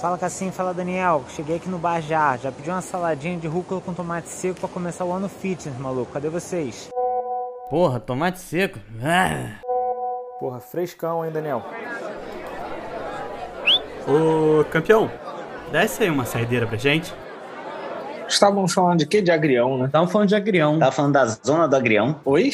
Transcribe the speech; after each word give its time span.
Fala 0.00 0.16
Cassim, 0.16 0.50
fala 0.50 0.72
Daniel. 0.72 1.24
Cheguei 1.36 1.56
aqui 1.56 1.68
no 1.68 1.78
bar 1.78 2.00
já. 2.00 2.34
Já 2.38 2.50
pedi 2.50 2.70
uma 2.70 2.80
saladinha 2.80 3.38
de 3.38 3.46
rúcula 3.46 3.82
com 3.82 3.92
tomate 3.92 4.28
seco 4.28 4.58
pra 4.58 4.68
começar 4.68 5.04
o 5.04 5.12
ano 5.12 5.28
fitness, 5.28 5.76
maluco. 5.78 6.10
Cadê 6.10 6.30
vocês? 6.30 6.88
Porra, 7.68 8.00
tomate 8.00 8.38
seco. 8.38 8.78
Ah. 9.04 9.60
Porra, 10.38 10.58
frescão, 10.58 11.22
hein, 11.22 11.30
Daniel? 11.30 11.62
Ô, 14.08 14.64
campeão, 14.70 15.10
desce 15.70 16.02
aí 16.02 16.10
uma 16.10 16.24
saideira 16.24 16.66
pra 16.66 16.78
gente. 16.78 17.14
Estávamos 18.26 18.72
falando 18.72 19.00
de 19.00 19.06
quê? 19.06 19.20
De 19.20 19.30
agrião, 19.30 19.76
né? 19.76 19.84
Estavam 19.84 20.08
falando 20.08 20.28
de 20.28 20.34
agrião. 20.34 20.78
Tava 20.78 20.92
falando 20.92 21.12
da 21.12 21.26
zona 21.26 21.68
do 21.68 21.76
agrião. 21.76 22.18
Oi? 22.24 22.50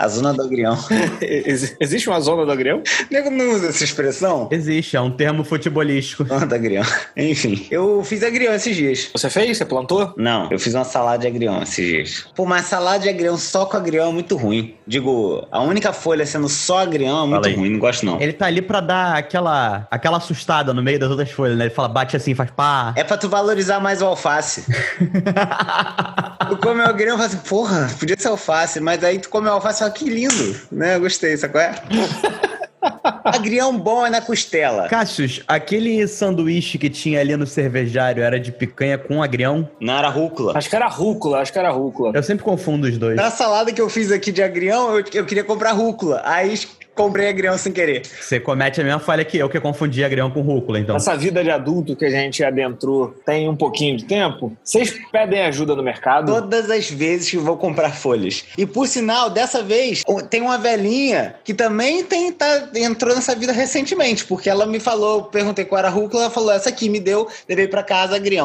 A 0.00 0.08
zona 0.08 0.32
do 0.32 0.42
agrião. 0.42 0.78
Ex- 1.20 1.76
Existe 1.78 2.08
uma 2.08 2.18
zona 2.20 2.46
do 2.46 2.50
agrião? 2.52 2.82
Nego 3.10 3.28
não 3.30 3.50
usa 3.52 3.68
essa 3.68 3.84
expressão? 3.84 4.48
Existe, 4.50 4.96
é 4.96 5.00
um 5.00 5.10
termo 5.10 5.44
futebolístico. 5.44 6.24
Zona 6.24 6.46
do 6.46 6.54
agrião. 6.54 6.82
Enfim, 7.14 7.66
eu 7.70 8.02
fiz 8.02 8.22
agrião 8.22 8.54
esses 8.54 8.74
dias. 8.74 9.10
Você 9.12 9.28
fez? 9.28 9.58
Você 9.58 9.64
plantou? 9.66 10.14
Não, 10.16 10.48
eu 10.50 10.58
fiz 10.58 10.74
uma 10.74 10.84
salada 10.84 11.18
de 11.18 11.26
agrião 11.26 11.62
esses 11.62 11.86
dias. 11.86 12.24
Pô, 12.34 12.46
mas 12.46 12.64
salada 12.64 13.00
de 13.00 13.08
agrião 13.10 13.36
só 13.36 13.66
com 13.66 13.76
agrião 13.76 14.08
é 14.08 14.12
muito 14.12 14.36
ruim. 14.38 14.74
Digo, 14.86 15.46
a 15.52 15.60
única 15.60 15.92
folha 15.92 16.24
sendo 16.24 16.48
só 16.48 16.78
agrião 16.78 17.24
é 17.24 17.26
muito 17.28 17.50
ruim, 17.50 17.70
não 17.70 17.78
gosto 17.78 18.06
não. 18.06 18.18
Ele 18.20 18.32
tá 18.32 18.46
ali 18.46 18.62
pra 18.62 18.80
dar 18.80 19.16
aquela, 19.18 19.86
aquela 19.90 20.16
assustada 20.16 20.72
no 20.72 20.82
meio 20.82 20.98
das 20.98 21.10
outras 21.10 21.30
folhas, 21.30 21.58
né? 21.58 21.64
Ele 21.66 21.74
fala, 21.74 21.88
bate 21.88 22.16
assim, 22.16 22.34
faz 22.34 22.50
pá. 22.50 22.94
É 22.96 23.04
pra 23.04 23.18
tu 23.18 23.28
valorizar 23.28 23.80
mais 23.80 24.00
o 24.00 24.06
alface. 24.06 24.64
tu 26.50 26.56
come 26.58 26.80
o 26.80 26.84
agrião 26.84 27.14
e 27.14 27.18
fala 27.18 27.28
assim, 27.28 27.48
porra, 27.48 27.90
podia 27.98 28.18
ser 28.18 28.28
alface, 28.28 28.80
mas 28.80 29.02
aí 29.04 29.18
tu 29.18 29.28
come 29.28 29.48
alface 29.48 29.76
e 29.76 29.78
fala, 29.80 29.90
que 29.92 30.04
lindo, 30.04 30.60
né? 30.70 30.96
Eu 30.96 31.00
gostei, 31.00 31.36
sabe 31.36 31.52
qual 31.54 31.64
é? 31.64 31.74
agrião 33.24 33.76
bom 33.78 34.06
é 34.06 34.10
na 34.10 34.20
costela. 34.20 34.88
Cassius, 34.88 35.42
aquele 35.46 36.06
sanduíche 36.06 36.78
que 36.78 36.90
tinha 36.90 37.20
ali 37.20 37.36
no 37.36 37.46
cervejário 37.46 38.22
era 38.22 38.38
de 38.38 38.52
picanha 38.52 38.98
com 38.98 39.22
agrião? 39.22 39.68
Não 39.80 39.96
era 39.96 40.08
rúcula. 40.08 40.52
Acho 40.56 40.68
que 40.68 40.76
era 40.76 40.88
rúcula, 40.88 41.40
acho 41.40 41.52
que 41.52 41.58
era 41.58 41.70
rúcula. 41.70 42.12
Eu 42.14 42.22
sempre 42.22 42.44
confundo 42.44 42.86
os 42.86 42.98
dois. 42.98 43.16
Na 43.16 43.30
salada 43.30 43.72
que 43.72 43.80
eu 43.80 43.88
fiz 43.88 44.10
aqui 44.12 44.32
de 44.32 44.42
agrião, 44.42 44.96
eu, 44.96 45.04
eu 45.12 45.24
queria 45.24 45.44
comprar 45.44 45.72
rúcula. 45.72 46.22
Aí 46.24 46.54
comprei 47.00 47.28
agrião 47.28 47.56
sem 47.56 47.72
querer. 47.72 48.02
Você 48.04 48.38
comete 48.38 48.80
a 48.80 48.84
mesma 48.84 49.00
falha 49.00 49.24
que 49.24 49.38
eu, 49.38 49.48
que 49.48 49.58
confundi 49.58 50.04
agrião 50.04 50.30
com 50.30 50.42
rúcula, 50.42 50.78
então. 50.78 50.96
Essa 50.96 51.16
vida 51.16 51.42
de 51.42 51.50
adulto 51.50 51.96
que 51.96 52.04
a 52.04 52.10
gente 52.10 52.44
adentrou 52.44 53.14
tem 53.24 53.48
um 53.48 53.56
pouquinho 53.56 53.96
de 53.96 54.04
tempo. 54.04 54.54
Vocês 54.62 54.94
pedem 55.10 55.42
ajuda 55.42 55.74
no 55.74 55.82
mercado? 55.82 56.32
Todas 56.32 56.70
as 56.70 56.90
vezes 56.90 57.30
que 57.30 57.38
vou 57.38 57.56
comprar 57.56 57.92
folhas. 57.92 58.44
E 58.58 58.66
por 58.66 58.86
sinal, 58.86 59.30
dessa 59.30 59.62
vez, 59.62 60.02
tem 60.28 60.42
uma 60.42 60.58
velhinha 60.58 61.36
que 61.42 61.54
também 61.54 62.04
tem, 62.04 62.32
tá, 62.32 62.68
entrou 63.00 63.14
nessa 63.14 63.34
vida 63.34 63.50
recentemente, 63.50 64.26
porque 64.26 64.50
ela 64.50 64.66
me 64.66 64.78
falou, 64.78 65.24
perguntei 65.24 65.64
qual 65.64 65.78
era 65.78 65.88
a 65.88 65.90
rúcula, 65.90 66.24
ela 66.24 66.30
falou, 66.30 66.52
essa 66.52 66.68
aqui 66.68 66.90
me 66.90 67.00
deu, 67.00 67.26
levei 67.48 67.66
pra 67.66 67.82
casa 67.82 68.14
agrião. 68.14 68.44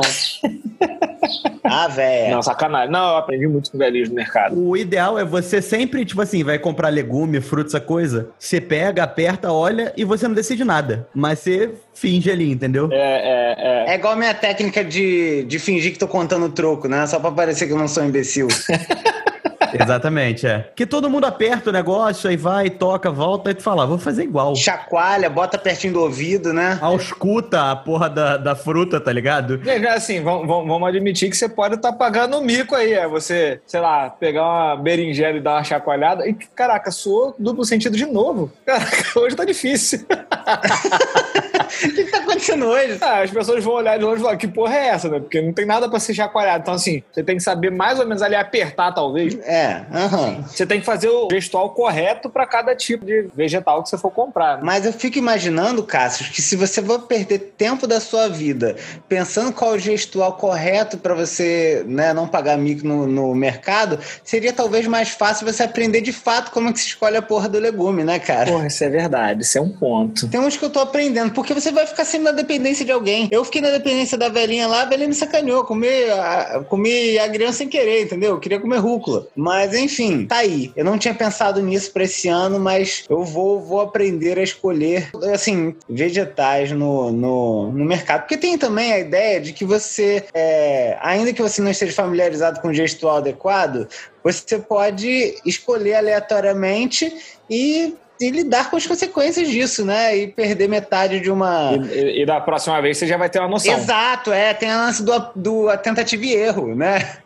ah, 1.62 1.90
véia. 1.90 2.34
Não, 2.34 2.42
sacanagem. 2.42 2.90
Não, 2.90 3.10
eu 3.10 3.18
aprendi 3.18 3.46
muito 3.48 3.70
com 3.70 3.78
velhinhos 3.78 4.08
no 4.08 4.16
mercado. 4.16 4.58
O 4.58 4.78
ideal 4.78 5.20
é 5.20 5.26
você 5.26 5.62
sempre, 5.62 6.06
tipo 6.06 6.22
assim, 6.22 6.42
vai 6.42 6.58
comprar 6.58 6.88
legume, 6.88 7.42
fruta, 7.42 7.72
essa 7.72 7.82
coisa. 7.82 8.30
Você 8.40 8.62
pega, 8.62 9.04
aperta, 9.04 9.52
olha 9.52 9.92
e 9.98 10.06
você 10.06 10.26
não 10.26 10.36
decide 10.36 10.64
nada. 10.64 11.06
Mas 11.14 11.40
você 11.40 11.72
finge 11.94 12.32
ali, 12.32 12.50
entendeu? 12.50 12.88
É, 12.94 12.96
é, 12.96 13.56
é. 13.58 13.92
É 13.92 13.96
igual 13.96 14.14
a 14.14 14.16
minha 14.16 14.34
técnica 14.34 14.86
de, 14.86 15.44
de 15.44 15.60
fingir 15.60 15.92
que 15.92 16.00
tô 16.00 16.08
contando 16.08 16.48
troco, 16.48 16.88
né? 16.88 17.06
Só 17.08 17.20
pra 17.20 17.30
parecer 17.32 17.68
que 17.68 17.74
eu 17.74 17.78
não 17.78 17.90
sou 17.90 18.04
um 18.04 18.08
imbecil. 18.08 18.48
Exatamente, 19.82 20.48
é. 20.48 20.70
Que 20.76 20.86
todo 20.86 21.10
mundo 21.10 21.26
aperta 21.26 21.70
o 21.70 21.74
negócio, 21.74 22.30
aí 22.30 22.38
vai, 22.38 22.70
toca, 22.70 23.12
volta, 23.12 23.52
e 23.52 23.54
tu 23.54 23.64
fala, 23.64 23.84
"Ah, 23.84 23.86
vou 23.86 23.98
fazer 23.98 24.24
igual. 24.24 24.56
Chacoalha, 24.56 25.30
bota 25.30 25.58
pertinho 25.58 25.94
do 25.94 26.02
ouvido, 26.02 26.54
né? 26.54 26.78
Ausculta 26.82 27.72
a 27.72 27.76
porra 27.76 28.10
da, 28.10 28.38
da 28.38 28.56
fruta, 28.56 29.00
tá 29.00 29.12
ligado? 29.12 29.62
Gente, 29.64 29.88
assim, 29.88 30.22
vamos, 30.22 30.88
admitir 30.88 31.30
que 31.30 31.38
você 31.38 31.50
pode 31.50 31.76
estar 31.76 31.94
pagando 31.94 32.38
o 32.38 32.42
mico 32.42 32.76
aí. 32.76 32.94
É 32.94 33.08
você, 33.08 33.60
sei 33.66 33.80
lá, 33.80 34.10
pegar 34.10 34.44
uma 34.44 34.76
berinjela 34.76 35.38
e 35.38 35.42
dar 35.42 35.56
uma 35.56 35.64
chacoalhada. 35.64 36.28
E, 36.28 36.34
caraca, 36.34 36.92
soou 36.92 37.36
duplo 37.38 37.66
sentido 37.66 37.98
de 37.98 38.06
novo. 38.06 38.52
Caraca, 38.66 39.20
hoje 39.20 39.36
tá 39.36 39.46
difícil. 39.46 40.06
O 41.66 41.90
que, 41.90 42.04
que 42.06 42.12
tá 42.12 42.20
acontecendo 42.20 42.66
hoje? 42.66 42.98
Ah, 43.02 43.22
as 43.22 43.32
pessoas 43.32 43.64
vão 43.64 43.74
olhar 43.74 43.98
de 43.98 44.04
longe 44.04 44.22
e 44.22 44.24
falar, 44.24 44.38
que 44.38 44.48
porra 44.48 44.76
é 44.76 44.88
essa, 44.88 45.10
né? 45.10 45.20
Porque 45.20 45.42
não 45.42 45.52
tem 45.52 45.66
nada 45.66 45.90
pra 45.90 46.00
ser 46.00 46.14
chacoalhado. 46.14 46.62
Então, 46.62 46.74
assim, 46.74 47.04
você 47.12 47.24
tem 47.24 47.38
que 47.38 47.44
saber 47.44 47.70
mais 47.72 48.00
ou 48.00 48.06
menos 48.06 48.22
ali 48.22 48.36
apertar, 48.36 48.92
talvez. 48.94 49.38
É, 49.44 49.65
aham. 49.94 50.44
Você 50.48 50.66
tem 50.66 50.80
que 50.80 50.86
fazer 50.86 51.10
o 51.10 51.28
gestual 51.32 51.70
correto 51.72 52.30
pra 52.30 52.46
cada 52.46 52.76
tipo 52.76 53.06
de 53.06 53.28
vegetal 53.36 53.82
que 53.84 53.90
você 53.90 53.98
for 53.98 54.12
comprar. 54.12 54.58
né? 54.58 54.62
Mas 54.64 54.86
eu 54.86 54.94
fico 54.94 55.18
imaginando, 55.18 55.84
Cássio, 55.84 56.26
que 56.32 56.42
se 56.42 56.56
você 56.56 56.82
for 56.82 57.00
perder 57.04 57.54
tempo 57.58 57.86
da 57.88 58.00
sua 58.00 58.28
vida 58.30 58.76
pensando 59.08 59.52
qual 59.54 59.74
é 59.74 59.78
o 59.78 59.80
gestual 59.80 60.34
correto 60.34 60.98
para 60.98 61.14
você 61.14 61.84
né, 61.88 62.14
não 62.14 62.28
pagar 62.28 62.58
mico 62.58 62.86
no, 62.88 63.06
no 63.08 63.34
mercado, 63.36 64.00
seria 64.24 64.52
talvez 64.54 64.88
mais 64.88 65.10
fácil 65.10 65.46
você 65.46 65.64
aprender 65.64 66.02
de 66.02 66.12
fato 66.14 66.52
como 66.52 66.72
que 66.74 66.80
se 66.80 66.88
escolhe 66.88 67.18
a 67.18 67.22
porra 67.22 67.48
do 67.50 67.60
legume, 67.60 68.04
né, 68.04 68.20
cara? 68.20 68.52
Porra, 68.52 68.68
isso 68.68 68.84
é 68.84 68.90
verdade. 68.90 69.42
Isso 69.44 69.58
é 69.58 69.62
um 69.62 69.70
ponto. 69.70 70.28
Tem 70.28 70.40
uns 70.40 70.58
que 70.58 70.66
eu 70.66 70.70
tô 70.70 70.80
aprendendo, 70.80 71.32
porque 71.34 71.54
você 71.54 71.72
vai 71.72 71.86
ficar 71.88 72.06
sempre 72.06 72.26
na 72.26 72.32
dependência 72.32 72.86
de 72.86 72.92
alguém. 72.92 73.28
Eu 73.32 73.44
fiquei 73.46 73.62
na 73.62 73.70
dependência 73.72 74.18
da 74.18 74.30
velhinha 74.30 74.68
lá, 74.68 74.82
a 74.84 74.86
velhinha 74.86 75.08
me 75.08 75.14
sacaneou, 75.16 75.64
comi, 75.64 75.88
a- 75.88 76.64
comi 76.68 77.18
agrião 77.20 77.52
sem 77.54 77.68
querer, 77.68 78.04
entendeu? 78.04 78.32
Eu 78.32 78.40
queria 78.40 78.60
comer 78.60 78.78
rúcula. 78.78 79.28
Mas 79.46 79.76
enfim, 79.76 80.26
tá 80.26 80.38
aí. 80.38 80.72
Eu 80.76 80.84
não 80.84 80.98
tinha 80.98 81.14
pensado 81.14 81.62
nisso 81.62 81.92
pra 81.94 82.04
esse 82.04 82.28
ano, 82.28 82.60
mas 82.60 83.04
eu 83.08 83.24
vou, 83.24 83.62
vou 83.62 83.80
aprender 83.80 84.40
a 84.40 84.42
escolher, 84.42 85.12
assim, 85.32 85.76
vegetais 85.88 86.72
no, 86.72 87.12
no, 87.12 87.72
no 87.72 87.86
mercado. 87.86 88.22
Porque 88.22 88.38
tem 88.38 88.58
também 88.58 88.92
a 88.92 88.98
ideia 88.98 89.40
de 89.40 89.54
que 89.54 89.64
você, 89.64 90.26
é, 90.34 90.98
ainda 91.00 91.32
que 91.32 91.44
você 91.44 91.62
não 91.62 91.70
esteja 91.70 91.94
familiarizado 91.94 92.60
com 92.60 92.70
o 92.70 92.74
gestual 92.74 93.18
adequado, 93.18 93.88
você 94.24 94.58
pode 94.58 95.36
escolher 95.46 95.94
aleatoriamente 95.94 97.14
e, 97.48 97.94
e 98.20 98.30
lidar 98.32 98.72
com 98.72 98.78
as 98.78 98.88
consequências 98.88 99.48
disso, 99.48 99.86
né? 99.86 100.18
E 100.18 100.28
perder 100.28 100.68
metade 100.68 101.20
de 101.20 101.30
uma. 101.30 101.74
E, 101.74 101.98
e- 102.00 102.22
e 102.24 102.26
da 102.26 102.42
próxima 102.42 102.82
vez 102.82 102.98
você 102.98 103.06
já 103.06 103.18
vai 103.18 103.30
ter 103.30 103.38
uma 103.40 103.50
noção. 103.50 103.78
Exato, 103.78 104.32
é, 104.34 104.54
tem 104.56 104.72
a 104.72 104.78
lance 104.78 105.04
do, 105.04 105.30
do 105.36 105.70
a 105.70 105.78
tentativa 105.78 106.26
e 106.26 106.34
erro, 106.34 106.74
né? 106.76 107.18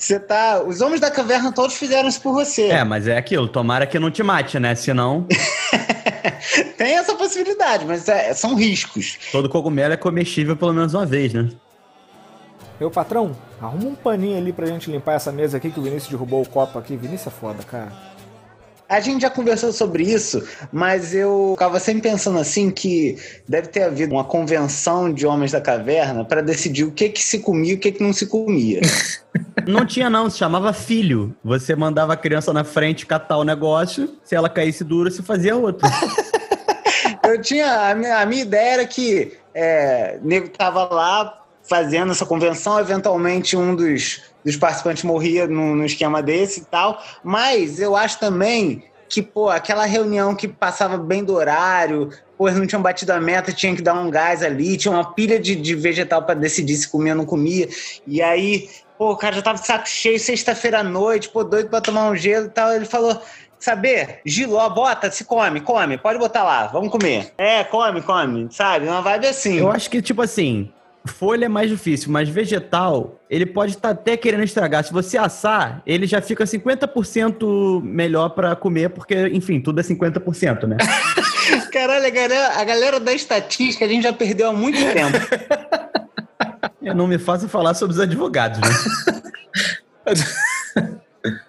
Você 0.00 0.18
tá. 0.18 0.62
Os 0.62 0.80
homens 0.80 0.98
da 0.98 1.10
caverna 1.10 1.52
todos 1.52 1.76
fizeram 1.76 2.08
isso 2.08 2.22
por 2.22 2.32
você. 2.32 2.68
É, 2.68 2.82
mas 2.82 3.06
é 3.06 3.18
aquilo, 3.18 3.46
tomara 3.46 3.86
que 3.86 3.98
não 3.98 4.10
te 4.10 4.22
mate, 4.22 4.58
né? 4.58 4.74
Senão, 4.74 5.26
Tem 6.78 6.94
essa 6.96 7.14
possibilidade, 7.14 7.84
mas 7.84 8.08
é- 8.08 8.32
são 8.32 8.54
riscos. 8.54 9.18
todo 9.30 9.48
cogumelo 9.48 9.92
é 9.92 9.96
comestível 9.98 10.56
pelo 10.56 10.72
menos 10.72 10.94
uma 10.94 11.04
vez, 11.04 11.34
né? 11.34 11.48
Meu 12.80 12.90
patrão, 12.90 13.36
arruma 13.60 13.88
um 13.88 13.94
paninho 13.94 14.38
ali 14.38 14.54
pra 14.54 14.64
gente 14.66 14.90
limpar 14.90 15.12
essa 15.16 15.30
mesa 15.30 15.58
aqui 15.58 15.70
que 15.70 15.78
o 15.78 15.82
Vinícius 15.82 16.10
derrubou 16.10 16.40
o 16.40 16.48
copo 16.48 16.78
aqui. 16.78 16.96
Vinícius 16.96 17.26
é 17.26 17.30
foda, 17.38 17.62
cara. 17.62 17.92
A 18.90 18.98
gente 18.98 19.22
já 19.22 19.30
conversou 19.30 19.72
sobre 19.72 20.02
isso, 20.02 20.42
mas 20.72 21.14
eu 21.14 21.52
ficava 21.52 21.78
sempre 21.78 22.10
pensando 22.10 22.40
assim 22.40 22.72
que 22.72 23.16
deve 23.48 23.68
ter 23.68 23.84
havido 23.84 24.12
uma 24.12 24.24
convenção 24.24 25.12
de 25.12 25.24
homens 25.24 25.52
da 25.52 25.60
caverna 25.60 26.24
para 26.24 26.40
decidir 26.40 26.82
o 26.82 26.90
que 26.90 27.08
que 27.08 27.22
se 27.22 27.38
comia 27.38 27.70
e 27.70 27.74
o 27.76 27.78
que 27.78 27.92
que 27.92 28.02
não 28.02 28.12
se 28.12 28.26
comia. 28.26 28.80
Não 29.66 29.86
tinha 29.86 30.08
não, 30.08 30.28
se 30.28 30.38
chamava 30.38 30.72
filho. 30.72 31.36
Você 31.44 31.76
mandava 31.76 32.14
a 32.14 32.16
criança 32.16 32.52
na 32.52 32.64
frente 32.64 33.06
catar 33.06 33.36
o 33.36 33.44
negócio, 33.44 34.16
se 34.24 34.34
ela 34.34 34.48
caísse 34.48 34.82
dura, 34.82 35.10
se 35.10 35.22
fazia 35.22 35.54
outro. 35.54 35.86
Eu 37.22 37.40
tinha. 37.40 37.90
A 37.90 37.94
minha, 37.94 38.18
a 38.18 38.26
minha 38.26 38.42
ideia 38.42 38.72
era 38.72 38.86
que 38.86 39.36
é, 39.54 40.18
nego 40.22 40.48
tava 40.48 40.92
lá 40.92 41.44
fazendo 41.62 42.10
essa 42.10 42.26
convenção, 42.26 42.80
eventualmente 42.80 43.56
um 43.56 43.76
dos, 43.76 44.22
dos 44.44 44.56
participantes 44.56 45.04
morria 45.04 45.46
no 45.46 45.84
esquema 45.84 46.22
desse 46.22 46.60
e 46.60 46.64
tal. 46.64 47.02
Mas 47.22 47.80
eu 47.80 47.96
acho 47.96 48.18
também 48.18 48.84
que, 49.10 49.20
pô, 49.20 49.50
aquela 49.50 49.84
reunião 49.84 50.34
que 50.34 50.46
passava 50.46 50.96
bem 50.96 51.24
do 51.24 51.34
horário, 51.34 52.10
pô, 52.38 52.48
não 52.50 52.66
tinham 52.66 52.80
batido 52.80 53.12
a 53.12 53.20
meta, 53.20 53.52
tinha 53.52 53.74
que 53.74 53.82
dar 53.82 53.94
um 53.94 54.08
gás 54.08 54.42
ali, 54.42 54.76
tinha 54.76 54.92
uma 54.92 55.12
pilha 55.12 55.38
de, 55.38 55.56
de 55.56 55.74
vegetal 55.74 56.22
para 56.22 56.36
decidir 56.36 56.76
se 56.76 56.88
comia 56.88 57.12
ou 57.12 57.18
não 57.18 57.26
comia. 57.26 57.68
E 58.06 58.22
aí, 58.22 58.70
pô, 58.96 59.10
o 59.10 59.16
cara 59.16 59.34
já 59.34 59.42
tava 59.42 59.58
de 59.58 59.66
saco 59.66 59.88
cheio, 59.88 60.18
sexta-feira 60.18 60.78
à 60.78 60.84
noite, 60.84 61.28
pô, 61.28 61.42
doido 61.42 61.68
pra 61.68 61.80
tomar 61.80 62.08
um 62.08 62.16
gelo 62.16 62.46
e 62.46 62.50
tal. 62.50 62.72
Ele 62.72 62.86
falou. 62.86 63.20
Saber, 63.62 64.22
giló, 64.24 64.66
bota, 64.70 65.10
se 65.10 65.22
come, 65.22 65.60
come, 65.60 65.98
pode 65.98 66.18
botar 66.18 66.42
lá, 66.44 66.66
vamos 66.68 66.88
comer. 66.88 67.30
É, 67.36 67.62
come, 67.62 68.00
come, 68.00 68.48
sabe? 68.50 68.88
Uma 68.88 69.02
vibe 69.02 69.26
assim. 69.26 69.58
Eu 69.58 69.70
acho 69.70 69.90
que, 69.90 70.00
tipo 70.00 70.22
assim, 70.22 70.72
folha 71.06 71.46
é 71.46 71.48
mais 71.48 71.70
difícil, 71.70 72.10
mas 72.10 72.28
vegetal, 72.28 73.20
ele 73.28 73.46
pode 73.46 73.72
estar 73.72 73.90
até 73.90 74.16
querendo 74.16 74.42
estragar. 74.42 74.84
Se 74.84 74.92
você 74.92 75.16
assar, 75.16 75.82
ele 75.86 76.06
já 76.06 76.20
fica 76.20 76.44
50% 76.44 77.82
melhor 77.82 78.30
pra 78.30 78.54
comer, 78.54 78.90
porque, 78.90 79.28
enfim, 79.28 79.60
tudo 79.60 79.80
é 79.80 79.82
50%, 79.82 80.66
né? 80.66 80.76
Caralho, 81.72 82.06
a 82.06 82.10
galera, 82.10 82.60
a 82.60 82.64
galera 82.64 83.00
da 83.00 83.12
estatística 83.12 83.84
a 83.84 83.88
gente 83.88 84.02
já 84.02 84.12
perdeu 84.12 84.48
há 84.48 84.52
muito 84.52 84.78
tempo. 84.92 85.18
Eu 86.82 86.94
não 86.94 87.06
me 87.06 87.18
faça 87.18 87.48
falar 87.48 87.74
sobre 87.74 87.94
os 87.94 88.00
advogados, 88.00 88.58
né? 88.58 88.68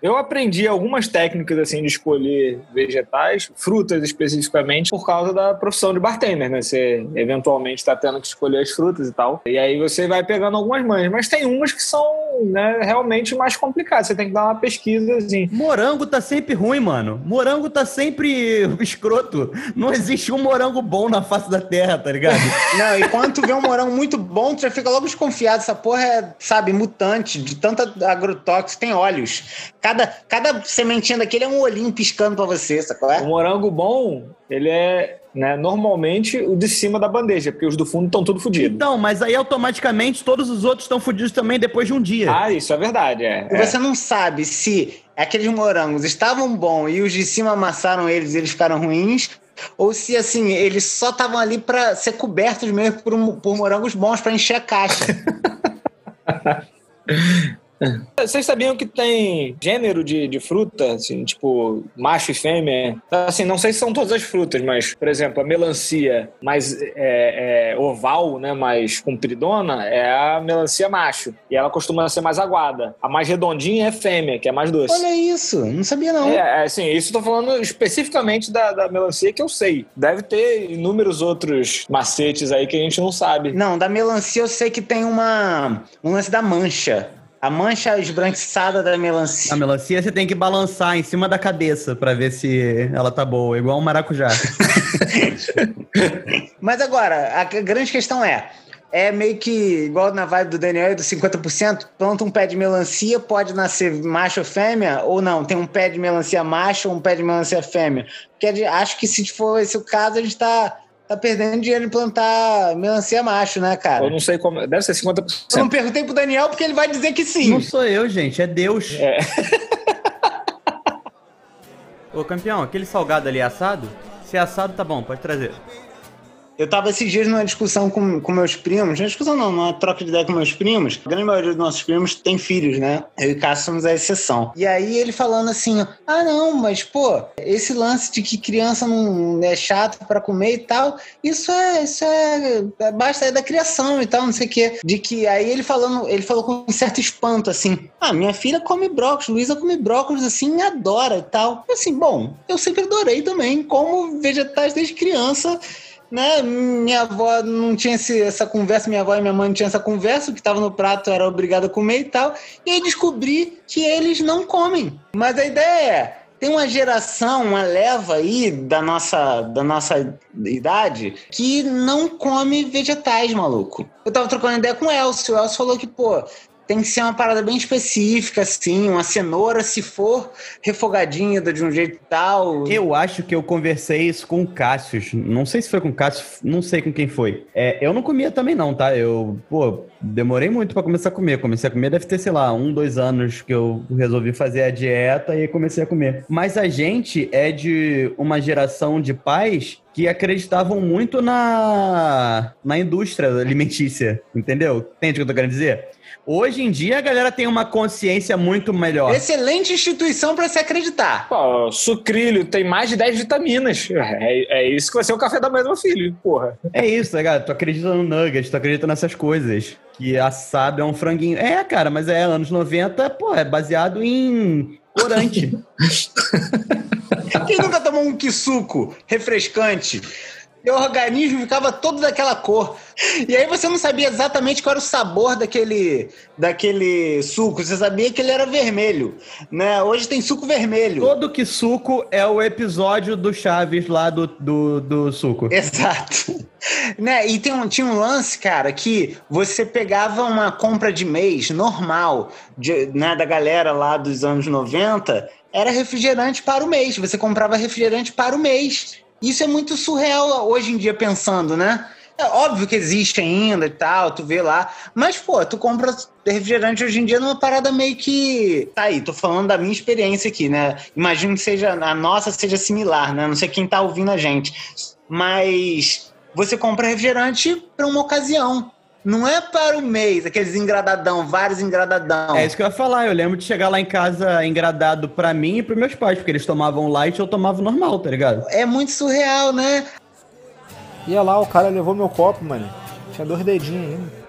Eu 0.02 0.18
aprendi 0.18 0.68
algumas 0.68 1.08
técnicas 1.08 1.58
assim 1.58 1.82
de 1.82 1.88
escolher 1.88 2.60
vegetais, 2.74 3.52
frutas 3.56 4.04
especificamente, 4.04 4.90
por 4.90 5.06
causa 5.06 5.34
da 5.34 5.54
profissão 5.54 5.94
de 5.94 6.00
bartender, 6.00 6.50
né? 6.50 6.62
Você 6.62 7.06
eventualmente 7.16 7.78
está 7.78 7.96
tendo 7.96 8.20
que 8.20 8.28
escolher 8.28 8.60
as 8.60 8.72
frutas 8.72 9.08
e 9.08 9.14
tal. 9.14 9.42
E 9.46 9.58
aí 9.58 9.80
você 9.80 10.08
vai 10.08 10.24
pegando 10.24 10.58
algumas 10.58 10.86
manhas, 10.86 11.12
mas 11.12 11.28
tem 11.28 11.46
umas 11.46 11.72
que 11.72 11.82
são 11.82 12.04
né, 12.46 12.80
realmente 12.82 13.36
mais 13.36 13.56
complicadas. 13.56 14.08
Você 14.08 14.16
tem 14.16 14.28
que 14.28 14.34
dar 14.34 14.46
uma 14.46 14.56
pesquisa 14.56 15.16
assim. 15.16 15.48
Morango 15.52 16.06
tá 16.06 16.20
sempre 16.20 16.54
ruim, 16.54 16.80
mano. 16.80 17.22
Morango 17.26 17.70
tá 17.70 17.86
sempre 17.86 18.68
escroto. 18.80 19.52
Não 19.76 19.92
existe 19.92 20.32
um 20.32 20.42
morango 20.42 20.82
bom 20.82 21.10
na 21.10 21.22
face 21.22 21.50
da 21.50 21.62
terra, 21.62 21.98
tá 21.98 22.12
ligado? 22.12 22.40
Não, 22.78 23.00
e 23.00 23.08
quando 23.10 23.34
tu 23.34 23.42
vê 23.42 23.54
um 23.54 23.62
morango 23.62 23.92
muito 23.92 24.18
bom, 24.18 24.56
tu 24.56 24.62
já 24.62 24.72
fica 24.72 24.90
logo 24.90 25.06
desconfiado. 25.06 25.62
Essa 25.62 25.76
porra 25.76 26.04
é, 26.04 26.34
sabe, 26.40 26.74
mutante, 26.74 27.42
de 27.42 27.56
tanta 27.56 27.92
agrotóxico, 28.06 28.80
tem 28.80 28.94
óleos. 28.94 29.61
Cada, 29.80 30.08
cada 30.28 30.64
sementinha 30.64 31.18
daquele 31.18 31.44
é 31.46 31.48
um 31.48 31.60
olhinho 31.62 31.92
piscando 31.92 32.36
pra 32.36 32.46
você, 32.46 32.82
sacou? 32.82 33.10
O 33.10 33.12
É? 33.12 33.22
morango 33.22 33.70
bom, 33.72 34.28
ele 34.50 34.70
é 34.70 35.18
né, 35.34 35.56
normalmente 35.56 36.38
o 36.40 36.58
de 36.58 36.68
cima 36.68 37.00
da 37.00 37.08
bandeja, 37.08 37.54
porque 37.54 37.66
os 37.66 37.78
do 37.78 37.86
fundo 37.86 38.08
estão 38.08 38.22
tudo 38.22 38.40
fodidos. 38.42 38.76
Então, 38.76 38.98
mas 38.98 39.22
aí 39.22 39.34
automaticamente 39.34 40.26
todos 40.26 40.50
os 40.50 40.66
outros 40.66 40.84
estão 40.84 41.00
fodidos 41.00 41.32
também 41.32 41.58
depois 41.58 41.88
de 41.88 41.94
um 41.94 42.02
dia. 42.02 42.30
Ah, 42.36 42.52
isso 42.52 42.74
é 42.74 42.78
verdade, 42.78 43.24
é. 43.24 43.48
E 43.50 43.56
é. 43.56 43.66
você 43.66 43.78
não 43.78 43.96
sabe 43.96 44.44
se 44.44 45.02
aqueles 45.16 45.48
morangos 45.48 46.04
estavam 46.04 46.54
bons 46.56 46.90
e 46.90 47.02
os 47.02 47.14
de 47.14 47.24
cima 47.24 47.52
amassaram 47.52 48.10
eles 48.10 48.34
e 48.34 48.40
eles 48.40 48.50
ficaram 48.52 48.78
ruins, 48.80 49.30
ou 49.78 49.94
se, 49.94 50.18
assim, 50.18 50.52
eles 50.52 50.84
só 50.84 51.12
estavam 51.12 51.38
ali 51.38 51.58
pra 51.60 51.96
ser 51.96 52.14
cobertos 52.14 52.70
mesmo 52.70 53.02
por, 53.02 53.14
um- 53.14 53.40
por 53.40 53.56
morangos 53.56 53.96
bons 53.96 54.20
pra 54.20 54.34
encher 54.34 54.56
a 54.56 54.62
caixa. 54.62 55.06
Vocês 58.18 58.46
sabiam 58.46 58.76
que 58.76 58.86
tem 58.86 59.56
gênero 59.62 60.04
de, 60.04 60.28
de 60.28 60.40
fruta, 60.40 60.94
assim, 60.94 61.24
tipo 61.24 61.84
macho 61.96 62.32
e 62.32 62.34
fêmea? 62.34 62.98
Assim, 63.10 63.44
não 63.44 63.58
sei 63.58 63.74
se 63.74 63.80
são 63.80 63.92
todas 63.92 64.12
as 64.12 64.22
frutas, 64.22 64.62
mas, 64.62 64.94
por 64.94 65.08
exemplo, 65.08 65.42
a 65.42 65.46
melancia 65.46 66.30
mais 66.42 66.80
é, 66.82 67.74
é, 67.74 67.78
oval, 67.78 68.40
né, 68.40 68.54
mais 68.54 69.00
compridona, 69.00 69.86
é 69.86 70.36
a 70.36 70.42
melancia 70.42 70.88
macho. 70.88 71.34
E 71.50 71.56
ela 71.56 71.70
costuma 71.70 72.08
ser 72.10 72.22
mais 72.22 72.38
aguada. 72.38 72.96
A 73.02 73.10
mais 73.10 73.28
redondinha 73.28 73.88
é 73.88 73.92
fêmea, 73.92 74.40
que 74.40 74.48
é 74.48 74.52
mais 74.52 74.70
doce. 74.70 74.94
Olha 74.94 75.16
isso, 75.16 75.66
não 75.66 75.84
sabia 75.84 76.14
não. 76.14 76.30
É, 76.30 76.36
é, 76.36 76.64
assim, 76.64 76.86
isso 76.92 77.10
eu 77.10 77.14
tô 77.14 77.22
falando 77.24 77.62
especificamente 77.62 78.52
da, 78.52 78.72
da 78.72 78.90
melancia 78.90 79.34
que 79.34 79.42
eu 79.42 79.50
sei. 79.50 79.86
Deve 79.96 80.22
ter 80.22 80.72
inúmeros 80.72 81.22
outros 81.22 81.86
macetes 81.90 82.52
aí 82.52 82.68
que 82.68 82.78
a 82.78 82.80
gente 82.80 83.02
não 83.02 83.12
sabe. 83.12 83.52
Não, 83.52 83.78
da 83.78 83.90
melancia 83.90 84.42
eu 84.42 84.48
sei 84.48 84.70
que 84.70 84.82
tem 84.82 85.04
uma 85.04 85.84
um 86.04 86.12
lance 86.12 86.30
da 86.30 86.42
mancha. 86.42 87.10
A 87.42 87.50
mancha 87.50 87.98
esbranquiçada 87.98 88.84
da 88.84 88.96
melancia. 88.98 89.52
A 89.52 89.58
melancia 89.58 90.02
você 90.02 90.12
tem 90.12 90.28
que 90.28 90.36
balançar 90.36 90.96
em 90.96 91.02
cima 91.02 91.28
da 91.28 91.40
cabeça 91.40 91.96
pra 91.96 92.14
ver 92.14 92.32
se 92.32 92.92
ela 92.94 93.10
tá 93.12 93.26
boa, 93.26 93.58
igual 93.58 93.80
um 93.80 93.82
maracujá. 93.82 94.28
Mas 96.62 96.80
agora, 96.80 97.40
a 97.42 97.44
grande 97.44 97.92
questão 97.92 98.24
é. 98.24 98.52
É 98.92 99.10
meio 99.10 99.38
que 99.38 99.86
igual 99.86 100.14
na 100.14 100.26
vibe 100.26 100.50
do 100.50 100.60
Daniel 100.60 100.94
do 100.94 101.02
50%, 101.02 101.88
planta 101.98 102.26
um 102.26 102.30
pé 102.30 102.46
de 102.46 102.58
melancia, 102.58 103.22
pode 103.22 103.54
nascer 103.54 103.92
macho 104.04 104.42
ou 104.42 104.46
fêmea, 104.46 105.02
ou 105.04 105.22
não, 105.22 105.46
tem 105.46 105.56
um 105.56 105.66
pé 105.66 105.88
de 105.88 105.98
melancia 105.98 106.44
macho 106.44 106.90
ou 106.90 106.96
um 106.96 107.00
pé 107.00 107.16
de 107.16 107.24
melancia 107.24 107.64
fêmea. 107.64 108.06
Porque 108.32 108.66
acho 108.66 109.00
que 109.00 109.08
se 109.08 109.26
for 109.28 109.60
esse 109.60 109.78
o 109.78 109.82
caso, 109.82 110.20
a 110.20 110.22
gente 110.22 110.38
tá, 110.38 110.78
tá 111.12 111.18
perdendo 111.18 111.62
dinheiro 111.62 111.86
em 111.86 111.90
plantar 111.90 112.76
melancia 112.76 113.22
macho, 113.22 113.60
né, 113.60 113.76
cara? 113.76 114.06
Eu 114.06 114.10
não 114.10 114.20
sei 114.20 114.38
como. 114.38 114.66
Deve 114.66 114.82
ser 114.82 114.94
50%. 114.94 115.46
Eu 115.54 115.60
não 115.60 115.70
perguntei 115.70 116.04
pro 116.04 116.14
Daniel 116.14 116.50
porque 116.50 116.64
ele 116.64 116.74
vai 116.74 116.88
dizer 116.88 117.12
que 117.14 117.26
sim. 117.26 117.50
Não 117.50 117.62
sou 117.62 117.84
eu, 117.84 118.08
gente, 118.08 118.42
é 118.42 118.48
Deus. 118.48 118.98
Ô 122.14 122.26
campeão, 122.26 122.62
aquele 122.62 122.86
salgado 122.86 123.28
ali 123.30 123.40
é 123.40 123.44
assado? 123.44 123.90
Se 124.26 124.36
é 124.38 124.40
assado, 124.40 124.74
tá 124.74 124.84
bom, 124.84 125.02
pode 125.02 125.22
trazer. 125.22 125.52
Eu 126.62 126.68
tava 126.68 126.92
esses 126.92 127.12
dias 127.12 127.28
numa 127.28 127.44
discussão 127.44 127.90
com, 127.90 128.22
com 128.22 128.32
meus 128.32 128.56
primos, 128.56 129.00
não 129.00 129.08
discussão 129.08 129.36
não, 129.36 129.52
numa 129.52 129.74
troca 129.74 130.04
de 130.04 130.12
ideia 130.12 130.24
com 130.24 130.32
meus 130.32 130.54
primos. 130.54 131.02
A 131.04 131.10
grande 131.10 131.26
maioria 131.26 131.50
dos 131.50 131.58
nossos 131.58 131.82
primos 131.82 132.14
tem 132.14 132.38
filhos, 132.38 132.78
né? 132.78 133.04
Eu 133.18 133.32
e 133.32 133.36
Cássio 133.36 133.66
somos 133.66 133.84
a 133.84 133.96
exceção. 133.96 134.54
E 134.56 134.68
aí 134.68 135.00
ele 135.00 135.12
falando 135.12 135.50
assim: 135.50 135.84
ah, 136.06 136.24
não, 136.24 136.54
mas 136.54 136.84
pô, 136.84 137.20
esse 137.40 137.74
lance 137.74 138.12
de 138.12 138.22
que 138.22 138.38
criança 138.38 138.86
não 138.86 139.44
é 139.44 139.56
chato 139.56 140.06
pra 140.06 140.22
comer 140.22 140.54
e 140.54 140.58
tal, 140.60 141.00
isso 141.24 141.52
é, 141.52 141.84
isso 141.84 142.06
é, 142.06 142.64
é 142.78 142.92
basta 142.92 143.26
é 143.26 143.32
da 143.32 143.42
criação 143.42 144.00
e 144.00 144.06
tal, 144.06 144.28
não 144.28 144.32
sei 144.32 144.46
o 144.46 144.50
quê. 144.52 144.80
De 144.86 145.00
que 145.00 145.26
aí 145.26 145.50
ele 145.50 145.64
falando, 145.64 146.08
ele 146.08 146.22
falou 146.22 146.44
com 146.44 146.66
um 146.70 146.72
certo 146.72 147.02
espanto 147.02 147.50
assim: 147.50 147.90
ah, 148.00 148.14
minha 148.14 148.36
filha 148.36 148.60
come 148.60 148.88
brócolis, 148.88 149.30
Luísa 149.30 149.56
come 149.56 149.78
brócolis 149.78 150.24
assim, 150.24 150.62
adora 150.62 151.18
e 151.18 151.24
tal. 151.24 151.66
Assim, 151.72 151.98
bom, 151.98 152.36
eu 152.48 152.60
sempre 152.60 152.84
adorei 152.84 153.24
também, 153.24 153.64
como 153.64 154.22
vegetais 154.22 154.76
desde 154.76 154.94
criança 154.94 155.60
né? 156.12 156.42
Minha 156.42 157.02
avó 157.02 157.42
não 157.42 157.76
tinha 157.76 157.96
esse- 157.96 158.22
essa 158.22 158.46
conversa, 158.46 158.90
minha 158.90 159.02
avó 159.02 159.16
e 159.16 159.22
minha 159.22 159.34
mãe 159.34 159.48
não 159.48 159.54
tinham 159.54 159.68
essa 159.68 159.80
conversa, 159.80 160.30
o 160.30 160.34
que 160.34 160.40
estava 160.40 160.60
no 160.60 160.72
prato 160.72 161.10
era 161.10 161.28
obrigado 161.28 161.66
a 161.66 161.70
comer 161.70 162.00
e 162.00 162.04
tal. 162.06 162.34
E 162.66 162.72
aí 162.72 162.82
descobri 162.82 163.60
que 163.66 163.84
eles 163.84 164.20
não 164.20 164.44
comem. 164.46 165.00
Mas 165.16 165.38
a 165.40 165.46
ideia 165.46 165.92
é. 165.92 166.18
Tem 166.40 166.50
uma 166.50 166.68
geração, 166.68 167.44
uma 167.44 167.62
leva 167.62 168.16
aí 168.16 168.50
da 168.50 168.82
nossa, 168.82 169.42
da 169.42 169.64
nossa 169.64 170.18
idade 170.44 171.14
que 171.30 171.62
não 171.62 172.10
come 172.10 172.64
vegetais, 172.64 173.32
maluco. 173.32 173.88
Eu 174.04 174.12
tava 174.12 174.28
trocando 174.28 174.58
ideia 174.58 174.74
com 174.74 174.88
o 174.88 174.92
Elcio. 174.92 175.36
O 175.36 175.38
Elcio 175.38 175.56
falou 175.58 175.78
que, 175.78 175.86
pô, 175.86 176.24
tem 176.68 176.82
que 176.82 176.88
ser 176.88 177.02
uma 177.02 177.14
parada 177.14 177.42
bem 177.42 177.58
específica, 177.58 178.42
assim. 178.42 178.90
Uma 178.90 179.04
cenoura, 179.04 179.62
se 179.62 179.82
for 179.82 180.32
refogadinha 180.62 181.42
de 181.42 181.64
um 181.64 181.72
jeito 181.72 182.00
tal. 182.10 182.68
Eu 182.68 182.96
acho 182.96 183.24
que 183.24 183.36
eu 183.36 183.44
conversei 183.44 184.04
isso 184.04 184.26
com 184.28 184.42
o 184.42 184.48
Cássio. 184.48 185.02
Não 185.14 185.46
sei 185.46 185.62
se 185.62 185.70
foi 185.70 185.82
com 185.82 185.90
o 185.90 185.94
Cássio, 185.94 186.26
não 186.44 186.62
sei 186.62 186.82
com 186.82 186.92
quem 186.92 187.08
foi. 187.08 187.46
É, 187.54 187.78
eu 187.86 187.94
não 187.94 188.02
comia 188.02 188.32
também, 188.32 188.56
não, 188.56 188.74
tá? 188.74 188.96
Eu, 188.96 189.40
pô, 189.50 189.86
demorei 190.00 190.50
muito 190.50 190.74
pra 190.74 190.84
começar 190.84 191.10
a 191.10 191.12
comer. 191.12 191.40
Comecei 191.40 191.68
a 191.68 191.72
comer, 191.72 191.90
deve 191.90 192.06
ter, 192.06 192.18
sei 192.18 192.32
lá, 192.32 192.54
um, 192.54 192.74
dois 192.74 192.98
anos 192.98 193.42
que 193.42 193.54
eu 193.54 193.84
resolvi 193.98 194.34
fazer 194.34 194.64
a 194.64 194.72
dieta 194.72 195.36
e 195.36 195.48
comecei 195.48 195.84
a 195.84 195.88
comer. 195.88 196.26
Mas 196.30 196.58
a 196.58 196.68
gente 196.68 197.30
é 197.32 197.52
de 197.52 198.14
uma 198.18 198.40
geração 198.40 199.02
de 199.02 199.14
pais 199.14 199.82
que 199.94 200.08
acreditavam 200.08 200.80
muito 200.80 201.22
na, 201.22 202.54
na 202.64 202.78
indústria 202.78 203.30
alimentícia, 203.30 204.22
entendeu? 204.34 204.90
Entende 204.98 205.12
o 205.12 205.16
que 205.16 205.22
eu 205.22 205.26
tô 205.28 205.34
querendo 205.34 205.52
dizer? 205.52 205.90
Hoje 206.26 206.62
em 206.62 206.70
dia 206.70 207.00
a 207.00 207.02
galera 207.02 207.32
tem 207.32 207.48
uma 207.48 207.66
consciência 207.66 208.38
muito 208.38 208.74
melhor. 208.74 209.14
Excelente 209.14 209.74
instituição 209.74 210.36
para 210.36 210.48
se 210.48 210.60
acreditar. 210.60 211.28
Pô, 211.28 211.72
sucrilho 211.72 212.46
tem 212.46 212.64
mais 212.64 212.90
de 212.90 212.96
10 212.96 213.20
vitaminas. 213.20 213.90
É, 213.92 214.60
é 214.62 214.70
isso 214.70 214.90
que 214.90 214.96
vai 214.96 215.04
ser 215.04 215.14
o 215.14 215.18
café 215.18 215.40
da 215.40 215.50
manhã 215.50 215.64
do 215.64 215.70
meu 215.70 215.78
filho, 215.78 216.16
porra. 216.22 216.58
É 216.74 216.86
isso, 216.86 217.16
né, 217.16 217.24
cara? 217.24 217.40
Tu 217.40 217.52
acredita 217.52 217.94
no 217.94 218.04
nuggets, 218.04 218.50
tu 218.50 218.58
acredita 218.58 218.86
nessas 218.86 219.16
coisas. 219.16 219.78
Que 219.94 220.18
assado 220.18 220.82
é 220.82 220.86
um 220.86 220.94
franguinho. 220.94 221.38
É, 221.38 221.64
cara, 221.64 221.90
mas 221.90 222.08
é 222.08 222.22
anos 222.22 222.52
90, 222.52 223.10
pô, 223.12 223.34
é 223.34 223.44
baseado 223.44 224.04
em 224.04 224.80
corante. 224.94 225.58
Quem 227.48 227.58
nunca 227.58 227.80
tomou 227.80 228.04
um 228.04 228.16
quisuco 228.16 228.96
refrescante? 229.08 230.02
Seu 230.64 230.76
organismo 230.76 231.40
ficava 231.42 231.72
todo 231.72 232.00
daquela 232.00 232.36
cor. 232.36 232.76
E 233.28 233.36
aí 233.36 233.48
você 233.48 233.68
não 233.68 233.78
sabia 233.78 234.08
exatamente 234.08 234.62
qual 234.62 234.72
era 234.74 234.80
o 234.80 234.82
sabor 234.82 235.36
daquele, 235.36 236.10
daquele 236.38 237.24
suco. 237.24 237.64
Você 237.64 237.76
sabia 237.78 238.12
que 238.12 238.22
ele 238.22 238.30
era 238.32 238.46
vermelho. 238.46 239.16
Né? 239.52 239.82
Hoje 239.82 240.08
tem 240.08 240.22
suco 240.22 240.46
vermelho. 240.46 241.02
Todo 241.02 241.32
que 241.32 241.46
suco 241.46 242.06
é 242.12 242.26
o 242.28 242.42
episódio 242.42 243.16
do 243.18 243.34
Chaves 243.34 243.88
lá 243.88 244.10
do, 244.10 244.28
do, 244.28 244.82
do 244.82 245.12
suco. 245.12 245.48
Exato. 245.52 246.46
né? 246.98 247.26
E 247.28 247.40
tem 247.40 247.52
um, 247.54 247.68
tinha 247.68 247.88
um 247.88 247.98
lance, 247.98 248.38
cara, 248.38 248.72
que 248.72 249.18
você 249.30 249.66
pegava 249.66 250.24
uma 250.24 250.52
compra 250.52 250.94
de 250.94 251.06
mês 251.06 251.50
normal 251.50 252.32
de- 252.58 252.88
né, 252.94 253.16
da 253.16 253.26
galera 253.26 253.72
lá 253.72 253.98
dos 253.98 254.24
anos 254.24 254.46
90, 254.46 255.28
era 255.52 255.72
refrigerante 255.72 256.44
para 256.44 256.64
o 256.64 256.68
mês. 256.68 256.98
Você 256.98 257.18
comprava 257.18 257.56
refrigerante 257.56 258.12
para 258.14 258.36
o 258.36 258.40
mês. 258.40 259.00
Isso 259.22 259.44
é 259.44 259.48
muito 259.48 259.78
surreal 259.78 260.50
hoje 260.50 260.72
em 260.72 260.78
dia 260.78 260.94
pensando, 260.94 261.56
né? 261.56 261.88
É 262.18 262.26
óbvio 262.26 262.68
que 262.68 262.76
existe 262.76 263.20
ainda 263.20 263.66
e 263.66 263.70
tal, 263.70 264.12
tu 264.12 264.24
vê 264.24 264.42
lá. 264.42 264.72
Mas, 264.94 265.18
pô, 265.18 265.44
tu 265.44 265.58
compra 265.58 265.96
refrigerante 266.26 266.84
hoje 266.84 267.00
em 267.00 267.06
dia 267.06 267.20
numa 267.20 267.40
parada 267.40 267.72
meio 267.72 267.96
que. 267.96 268.70
Tá 268.76 268.84
aí, 268.84 269.02
tô 269.02 269.12
falando 269.12 269.48
da 269.48 269.58
minha 269.58 269.72
experiência 269.72 270.30
aqui, 270.30 270.48
né? 270.48 270.78
Imagino 270.96 271.34
que 271.34 271.42
seja 271.42 271.72
a 271.72 271.96
nossa 271.96 272.32
seja 272.32 272.58
similar, 272.58 273.14
né? 273.14 273.28
Não 273.28 273.36
sei 273.36 273.48
quem 273.48 273.66
tá 273.66 273.82
ouvindo 273.82 274.12
a 274.12 274.18
gente. 274.18 274.54
Mas 275.10 276.14
você 276.36 276.56
compra 276.56 276.88
refrigerante 276.88 277.56
para 277.76 277.88
uma 277.88 278.02
ocasião. 278.02 278.72
Não 279.04 279.28
é 279.28 279.42
para 279.42 279.78
o 279.78 279.82
mês, 279.82 280.26
aqueles 280.28 280.56
engradadão, 280.56 281.26
vários 281.28 281.60
engradadão. 281.60 282.36
É 282.36 282.46
isso 282.46 282.56
que 282.56 282.62
eu 282.62 282.68
ia 282.68 282.72
falar. 282.72 283.08
Eu 283.08 283.14
lembro 283.14 283.36
de 283.36 283.44
chegar 283.44 283.68
lá 283.68 283.80
em 283.80 283.86
casa 283.86 284.46
engradado 284.46 285.10
pra 285.10 285.34
mim 285.34 285.58
e 285.58 285.64
pros 285.64 285.78
meus 285.78 285.96
pais, 285.96 286.20
porque 286.20 286.30
eles 286.32 286.46
tomavam 286.46 286.88
light 286.88 287.18
e 287.18 287.20
eu 287.20 287.28
tomava 287.28 287.62
normal, 287.62 287.98
tá 288.00 288.12
ligado? 288.12 288.46
É 288.50 288.64
muito 288.66 288.92
surreal, 288.92 289.52
né? 289.52 289.86
Ia 291.08 291.24
lá, 291.24 291.40
o 291.40 291.48
cara 291.48 291.70
levou 291.70 291.96
meu 291.96 292.08
copo, 292.08 292.46
mano. 292.46 292.70
Tinha 293.12 293.26
dois 293.26 293.44
dedinhos 293.44 293.94
ainda. 293.94 294.22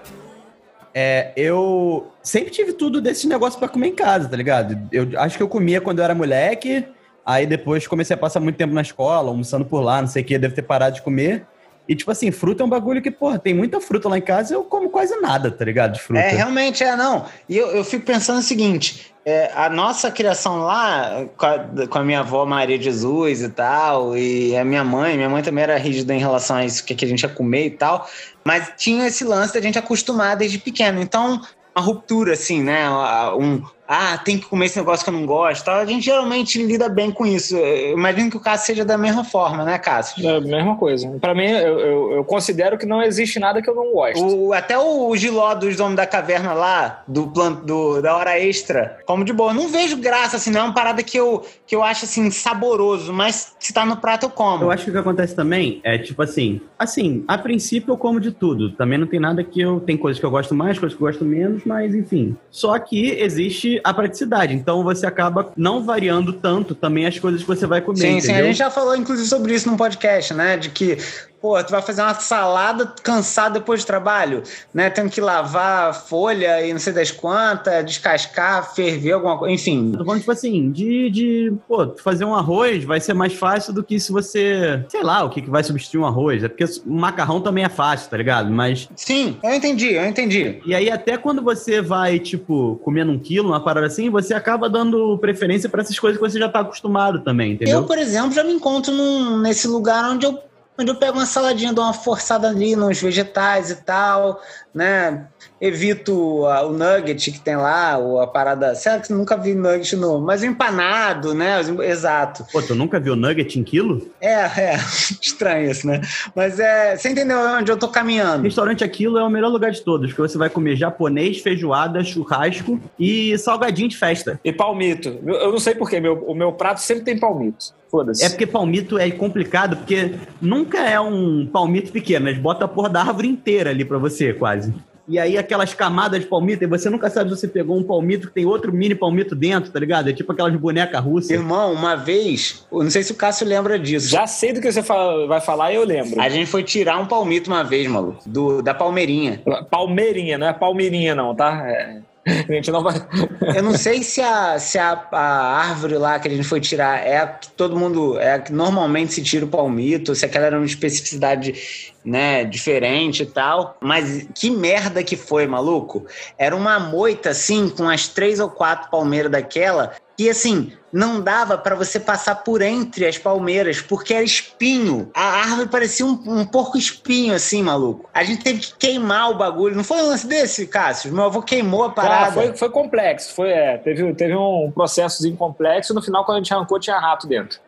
é, 0.93 1.31
eu 1.35 2.11
sempre 2.23 2.49
tive 2.51 2.73
tudo 2.73 2.99
desse 2.99 3.27
negócio 3.27 3.59
pra 3.59 3.67
comer 3.67 3.87
em 3.89 3.95
casa, 3.95 4.27
tá 4.27 4.35
ligado? 4.35 4.77
Eu 4.91 5.07
acho 5.19 5.37
que 5.37 5.43
eu 5.43 5.47
comia 5.47 5.81
quando 5.81 5.99
eu 5.99 6.03
era 6.05 6.15
moleque, 6.15 6.85
aí 7.23 7.45
depois 7.45 7.85
comecei 7.87 8.15
a 8.15 8.17
passar 8.17 8.39
muito 8.39 8.57
tempo 8.57 8.73
na 8.73 8.81
escola, 8.81 9.29
almoçando 9.29 9.65
por 9.65 9.81
lá, 9.81 10.01
não 10.01 10.07
sei 10.07 10.23
o 10.23 10.25
que, 10.25 10.37
deve 10.37 10.55
ter 10.55 10.63
parado 10.63 10.95
de 10.95 11.01
comer. 11.03 11.45
E, 11.87 11.95
tipo 11.95 12.09
assim, 12.11 12.31
fruta 12.31 12.63
é 12.63 12.65
um 12.65 12.69
bagulho 12.69 13.01
que, 13.01 13.11
porra, 13.11 13.37
tem 13.37 13.53
muita 13.53 13.81
fruta 13.81 14.07
lá 14.07 14.17
em 14.17 14.21
casa 14.21 14.53
eu 14.53 14.63
como 14.63 14.89
quase 14.89 15.19
nada, 15.19 15.51
tá 15.51 15.65
ligado? 15.65 15.93
De 15.93 16.01
fruta. 16.01 16.21
É, 16.21 16.29
realmente 16.29 16.83
é, 16.83 16.95
não. 16.95 17.25
E 17.47 17.57
eu, 17.57 17.67
eu 17.67 17.83
fico 17.83 18.05
pensando 18.05 18.39
o 18.39 18.43
seguinte: 18.43 19.13
é, 19.25 19.51
a 19.53 19.69
nossa 19.69 20.09
criação 20.09 20.59
lá, 20.59 21.25
com 21.35 21.45
a, 21.45 21.87
com 21.87 21.97
a 21.97 22.03
minha 22.03 22.21
avó 22.21 22.45
Maria 22.45 22.81
Jesus 22.81 23.41
e 23.41 23.49
tal, 23.49 24.17
e 24.17 24.55
a 24.55 24.63
minha 24.63 24.83
mãe, 24.83 25.15
minha 25.15 25.29
mãe 25.29 25.43
também 25.43 25.63
era 25.63 25.77
rígida 25.77 26.13
em 26.13 26.19
relação 26.19 26.57
a 26.57 26.65
isso, 26.65 26.83
o 26.83 26.85
que, 26.85 26.95
que 26.95 27.05
a 27.05 27.07
gente 27.07 27.23
ia 27.23 27.29
comer 27.29 27.65
e 27.65 27.71
tal, 27.71 28.07
mas 28.45 28.71
tinha 28.77 29.07
esse 29.07 29.23
lance 29.23 29.53
da 29.53 29.61
gente 29.61 29.77
acostumar 29.77 30.37
desde 30.37 30.57
pequeno. 30.57 31.01
Então, 31.01 31.41
uma 31.75 31.83
ruptura, 31.83 32.33
assim, 32.33 32.61
né? 32.61 32.89
Um, 33.35 33.61
ah, 33.87 34.17
tem 34.17 34.37
que 34.37 34.45
comer 34.45 34.65
esse 34.65 34.77
negócio 34.77 35.03
que 35.03 35.09
eu 35.09 35.13
não 35.13 35.25
gosto. 35.25 35.67
A 35.69 35.85
gente 35.85 36.05
geralmente 36.05 36.63
lida 36.63 36.87
bem 36.87 37.11
com 37.11 37.25
isso. 37.25 37.55
Eu 37.55 37.97
imagino 37.97 38.29
que 38.29 38.37
o 38.37 38.39
Cássio 38.39 38.67
seja 38.67 38.85
da 38.85 38.97
mesma 38.97 39.23
forma, 39.23 39.63
né, 39.63 39.77
Cássio? 39.77 40.25
É 40.27 40.37
a 40.37 40.41
mesma 40.41 40.75
coisa. 40.77 41.09
Pra 41.19 41.35
mim, 41.35 41.45
eu, 41.45 41.79
eu, 41.79 42.11
eu 42.13 42.23
considero 42.23 42.77
que 42.77 42.85
não 42.85 43.01
existe 43.01 43.39
nada 43.39 43.61
que 43.61 43.69
eu 43.69 43.75
não 43.75 43.91
gosto. 43.91 44.23
O, 44.23 44.53
até 44.53 44.77
o 44.77 45.15
Giló 45.15 45.53
dos 45.53 45.79
Homens 45.79 45.97
da 45.97 46.05
Caverna 46.05 46.53
lá, 46.53 47.03
do, 47.07 47.25
do 47.25 48.01
da 48.01 48.15
hora 48.15 48.39
extra, 48.39 48.99
como 49.05 49.23
de 49.23 49.33
boa. 49.33 49.53
Não 49.53 49.67
vejo 49.67 49.97
graça, 49.97 50.37
assim, 50.37 50.51
não 50.51 50.61
é 50.61 50.63
uma 50.63 50.73
parada 50.73 51.03
que 51.03 51.17
eu, 51.17 51.45
que 51.65 51.75
eu 51.75 51.83
acho, 51.83 52.05
assim, 52.05 52.29
saboroso, 52.31 53.11
mas 53.11 53.55
se 53.59 53.73
tá 53.73 53.85
no 53.85 53.97
prato 53.97 54.25
eu 54.25 54.29
como. 54.29 54.63
Eu 54.63 54.71
acho 54.71 54.85
que 54.85 54.89
o 54.89 54.93
que 54.93 54.99
acontece 54.99 55.35
também 55.35 55.81
é, 55.83 55.97
tipo 55.97 56.21
assim, 56.21 56.61
assim, 56.77 57.23
a 57.27 57.37
princípio 57.37 57.93
eu 57.93 57.97
como 57.97 58.19
de 58.19 58.31
tudo. 58.31 58.71
Também 58.71 58.97
não 58.97 59.07
tem 59.07 59.19
nada 59.19 59.43
que 59.43 59.61
eu. 59.61 59.79
Tem 59.79 59.97
coisas 59.97 60.19
que 60.19 60.25
eu 60.25 60.31
gosto 60.31 60.55
mais, 60.55 60.79
coisas 60.79 60.97
que 60.97 61.03
eu 61.03 61.07
gosto 61.07 61.25
menos, 61.25 61.63
mas 61.65 61.93
enfim. 61.93 62.35
Só 62.49 62.77
que 62.79 63.11
existe 63.11 63.72
a 63.83 63.93
praticidade. 63.93 64.53
Então 64.53 64.83
você 64.83 65.05
acaba 65.05 65.51
não 65.55 65.83
variando 65.83 66.33
tanto 66.33 66.75
também 66.75 67.05
as 67.05 67.17
coisas 67.17 67.41
que 67.41 67.47
você 67.47 67.65
vai 67.65 67.81
comer. 67.81 67.99
Sim, 67.99 68.19
sim, 68.19 68.31
a 68.31 68.33
entendeu? 68.33 68.45
gente 68.47 68.57
já 68.57 68.69
falou, 68.69 68.95
inclusive, 68.95 69.27
sobre 69.27 69.53
isso 69.53 69.69
num 69.69 69.77
podcast, 69.77 70.33
né? 70.33 70.57
De 70.57 70.69
que, 70.69 70.97
pô, 71.43 71.61
tu 71.61 71.71
vai 71.71 71.81
fazer 71.81 72.01
uma 72.01 72.13
salada 72.13 72.85
cansado 73.03 73.55
depois 73.55 73.83
do 73.83 73.87
trabalho, 73.87 74.43
né? 74.73 74.89
Tendo 74.89 75.09
que 75.09 75.19
lavar 75.19 75.93
folha 75.93 76.65
e 76.65 76.71
não 76.71 76.79
sei 76.79 76.93
das 76.93 77.11
quantas, 77.11 77.83
descascar, 77.83 78.73
ferver 78.73 79.11
alguma 79.11 79.37
coisa, 79.37 79.53
enfim. 79.53 79.91
Eu 79.91 79.97
Tô 79.99 80.05
falando, 80.05 80.21
tipo 80.21 80.31
assim, 80.31 80.71
de, 80.71 81.09
de 81.09 81.53
pô, 81.67 81.93
fazer 82.01 82.23
um 82.23 82.33
arroz 82.33 82.85
vai 82.85 83.01
ser 83.01 83.13
mais 83.13 83.33
fácil 83.33 83.73
do 83.73 83.83
que 83.83 83.99
se 83.99 84.09
você, 84.13 84.85
sei 84.87 85.03
lá, 85.03 85.21
o 85.25 85.29
que, 85.29 85.41
que 85.41 85.49
vai 85.49 85.61
substituir 85.65 85.99
um 85.99 86.05
arroz. 86.05 86.45
É 86.45 86.47
porque 86.47 86.63
o 86.63 86.93
macarrão 86.93 87.41
também 87.41 87.65
é 87.65 87.69
fácil, 87.69 88.09
tá 88.09 88.15
ligado? 88.15 88.49
Mas. 88.49 88.87
Sim, 88.95 89.37
eu 89.43 89.53
entendi, 89.53 89.93
eu 89.95 90.05
entendi. 90.05 90.61
E 90.65 90.73
aí, 90.73 90.89
até 90.89 91.17
quando 91.17 91.41
você 91.41 91.81
vai, 91.81 92.19
tipo, 92.19 92.79
comendo 92.85 93.11
um 93.11 93.19
quilo, 93.19 93.49
uma 93.49 93.61
parada 93.61 93.87
assim, 93.87 94.09
você 94.09 94.33
acaba 94.33 94.69
dando 94.69 95.17
preferência 95.17 95.67
pra 95.67 95.81
essas 95.81 95.99
coisas 95.99 96.17
que 96.21 96.25
você 96.29 96.39
já 96.39 96.47
tá 96.47 96.61
acostumado 96.61 97.19
também, 97.19 97.51
entendeu? 97.51 97.79
Eu, 97.79 97.83
por 97.83 97.97
exemplo, 97.97 98.31
já 98.31 98.45
me 98.45 98.53
encontro 98.53 98.93
num- 98.93 99.39
nesse 99.39 99.67
lugar 99.67 100.09
onde 100.09 100.25
eu, 100.25 100.39
onde 100.77 100.89
eu 100.89 100.95
pego 100.95 101.17
uma 101.17 101.25
saladinha, 101.25 101.71
dou 101.71 101.83
uma 101.83 101.93
forçada 101.93 102.49
ali 102.49 102.75
nos 102.75 102.99
vegetais 102.99 103.69
e 103.69 103.75
tal, 103.75 104.41
né? 104.73 105.27
Evito 105.61 106.45
ah, 106.47 106.65
o 106.65 106.73
nugget 106.73 107.31
que 107.31 107.39
tem 107.39 107.55
lá, 107.55 107.97
ou 107.97 108.19
a 108.19 108.27
parada. 108.27 108.75
Será 108.75 108.99
que 108.99 109.07
você 109.07 109.13
nunca 109.13 109.37
vi 109.37 109.53
nugget 109.53 109.95
no. 109.95 110.19
Mas 110.19 110.41
o 110.41 110.45
empanado, 110.45 111.33
né? 111.33 111.61
Exato. 111.83 112.45
Pô, 112.51 112.61
tu 112.61 112.75
nunca 112.75 112.99
viu 112.99 113.15
nugget 113.15 113.57
em 113.57 113.63
quilo? 113.63 114.09
É, 114.19 114.33
é. 114.33 114.75
Estranho 115.21 115.71
isso, 115.71 115.87
né? 115.87 116.01
Mas 116.35 116.59
é. 116.59 116.97
Você 116.97 117.09
entendeu 117.09 117.39
onde 117.39 117.71
eu 117.71 117.77
tô 117.77 117.87
caminhando? 117.87 118.43
Restaurante 118.43 118.83
Aquilo 118.83 119.17
é 119.17 119.23
o 119.23 119.29
melhor 119.29 119.49
lugar 119.49 119.71
de 119.71 119.81
todos, 119.81 120.11
porque 120.11 120.21
você 120.21 120.37
vai 120.37 120.49
comer 120.49 120.75
japonês, 120.75 121.39
feijoada, 121.39 122.03
churrasco 122.03 122.79
e 122.99 123.37
salgadinho 123.37 123.87
de 123.87 123.97
festa. 123.97 124.39
E 124.43 124.51
palmito. 124.51 125.19
Eu 125.25 125.43
eu 125.43 125.51
não 125.51 125.59
sei 125.59 125.75
porquê, 125.75 125.99
meu, 125.99 126.23
o 126.25 126.33
meu 126.33 126.53
prato 126.53 126.79
sempre 126.79 127.03
tem 127.03 127.19
palmito. 127.19 127.73
Foda-se. 127.93 128.25
É 128.25 128.29
porque 128.29 128.47
palmito 128.47 128.97
é 128.97 129.11
complicado, 129.11 129.77
porque 129.77 130.15
nunca 130.41 130.79
é 130.79 130.99
um 130.99 131.45
palmito 131.45 131.91
pequeno, 131.91 132.27
eles 132.27 132.41
botam 132.41 132.65
a 132.65 132.67
porra 132.67 132.89
da 132.89 133.01
árvore 133.01 133.27
inteira 133.27 133.69
ali 133.69 133.85
pra 133.85 133.99
você, 133.99 134.33
quase. 134.33 134.73
E 135.07 135.19
aí 135.19 135.37
aquelas 135.37 135.75
camadas 135.75 136.21
de 136.21 136.25
palmito, 136.25 136.63
e 136.63 136.67
você 136.67 136.89
nunca 136.89 137.07
sabe 137.07 137.29
se 137.29 137.35
você 137.37 137.47
pegou 137.47 137.77
um 137.77 137.83
palmito 137.83 138.29
que 138.29 138.33
tem 138.33 138.47
outro 138.47 138.73
mini 138.73 138.95
palmito 138.95 139.35
dentro, 139.35 139.69
tá 139.69 139.79
ligado? 139.79 140.09
É 140.09 140.13
tipo 140.13 140.31
aquelas 140.31 140.55
bonecas 140.55 141.03
russas. 141.03 141.29
Irmão, 141.29 141.71
uma 141.71 141.95
vez, 141.95 142.65
eu 142.71 142.81
não 142.81 142.89
sei 142.89 143.03
se 143.03 143.11
o 143.11 143.15
Cássio 143.15 143.45
lembra 143.45 143.77
disso. 143.77 144.09
Já 144.09 144.25
sei 144.25 144.53
do 144.53 144.59
que 144.61 144.71
você 144.71 144.81
fala- 144.81 145.27
vai 145.27 145.39
falar 145.41 145.71
e 145.71 145.75
eu 145.75 145.85
lembro. 145.85 146.19
A 146.19 146.29
gente 146.29 146.47
foi 146.49 146.63
tirar 146.63 146.97
um 146.99 147.05
palmito 147.05 147.51
uma 147.51 147.63
vez, 147.63 147.85
maluco, 147.87 148.27
do, 148.27 148.63
da 148.63 148.73
Palmeirinha. 148.73 149.39
Palmeirinha, 149.69 150.35
não 150.39 150.47
é 150.47 150.53
palmeirinha 150.53 151.13
não, 151.13 151.35
tá? 151.35 151.63
É. 151.69 151.97
A 152.47 152.51
gente 152.51 152.71
não 152.71 152.81
vai... 152.81 152.95
Eu 153.55 153.63
não 153.63 153.77
sei 153.77 154.01
se 154.01 154.21
a, 154.21 154.57
se 154.57 154.79
a, 154.79 155.07
a 155.11 155.57
árvore 155.57 155.97
lá 155.97 156.17
que 156.19 156.27
a 156.27 156.31
gente 156.31 156.47
foi 156.47 156.61
tirar 156.61 157.05
é 157.05 157.17
a 157.17 157.27
que 157.27 157.49
todo 157.49 157.75
mundo. 157.75 158.17
É 158.17 158.33
a 158.35 158.39
que 158.39 158.53
normalmente 158.53 159.13
se 159.13 159.21
tira 159.21 159.45
o 159.45 159.49
palmito, 159.49 160.15
se 160.15 160.25
aquela 160.25 160.45
era 160.45 160.57
uma 160.57 160.65
especificidade 160.65 161.91
né, 162.03 162.45
diferente 162.45 163.23
e 163.23 163.25
tal. 163.25 163.77
Mas 163.81 164.27
que 164.33 164.49
merda 164.49 165.03
que 165.03 165.17
foi, 165.17 165.45
maluco? 165.47 166.05
Era 166.37 166.55
uma 166.55 166.79
moita 166.79 167.31
assim, 167.31 167.69
com 167.69 167.89
as 167.89 168.07
três 168.07 168.39
ou 168.39 168.49
quatro 168.49 168.89
palmeiras 168.89 169.31
daquela, 169.31 169.93
que 170.17 170.29
assim. 170.29 170.71
Não 170.93 171.19
dava 171.19 171.57
pra 171.57 171.75
você 171.75 171.99
passar 171.99 172.35
por 172.35 172.61
entre 172.61 173.07
as 173.07 173.17
palmeiras, 173.17 173.81
porque 173.81 174.13
era 174.13 174.23
espinho. 174.23 175.09
A 175.11 175.39
árvore 175.39 175.67
parecia 175.67 176.05
um, 176.05 176.21
um 176.27 176.45
porco 176.45 176.77
espinho, 176.77 177.33
assim, 177.33 177.63
maluco. 177.63 178.07
A 178.13 178.23
gente 178.23 178.43
teve 178.43 178.59
que 178.59 178.75
queimar 178.75 179.31
o 179.31 179.35
bagulho. 179.35 179.75
Não 179.75 179.83
foi 179.83 179.97
um 180.03 180.09
lance 180.09 180.27
desse, 180.27 180.67
Cássio? 180.67 181.11
Meu 181.11 181.23
avô 181.23 181.41
queimou 181.41 181.85
a 181.85 181.89
parada. 181.89 182.27
Ah, 182.27 182.31
foi, 182.31 182.55
foi 182.55 182.69
complexo. 182.69 183.33
Foi, 183.33 183.49
é, 183.49 183.77
teve, 183.77 184.13
teve 184.13 184.35
um 184.35 184.71
processozinho 184.71 185.35
complexo. 185.35 185.95
No 185.95 186.01
final, 186.01 186.23
quando 186.25 186.37
a 186.37 186.39
gente 186.41 186.53
arrancou, 186.53 186.79
tinha 186.79 186.99
rato 186.99 187.27
dentro. 187.27 187.59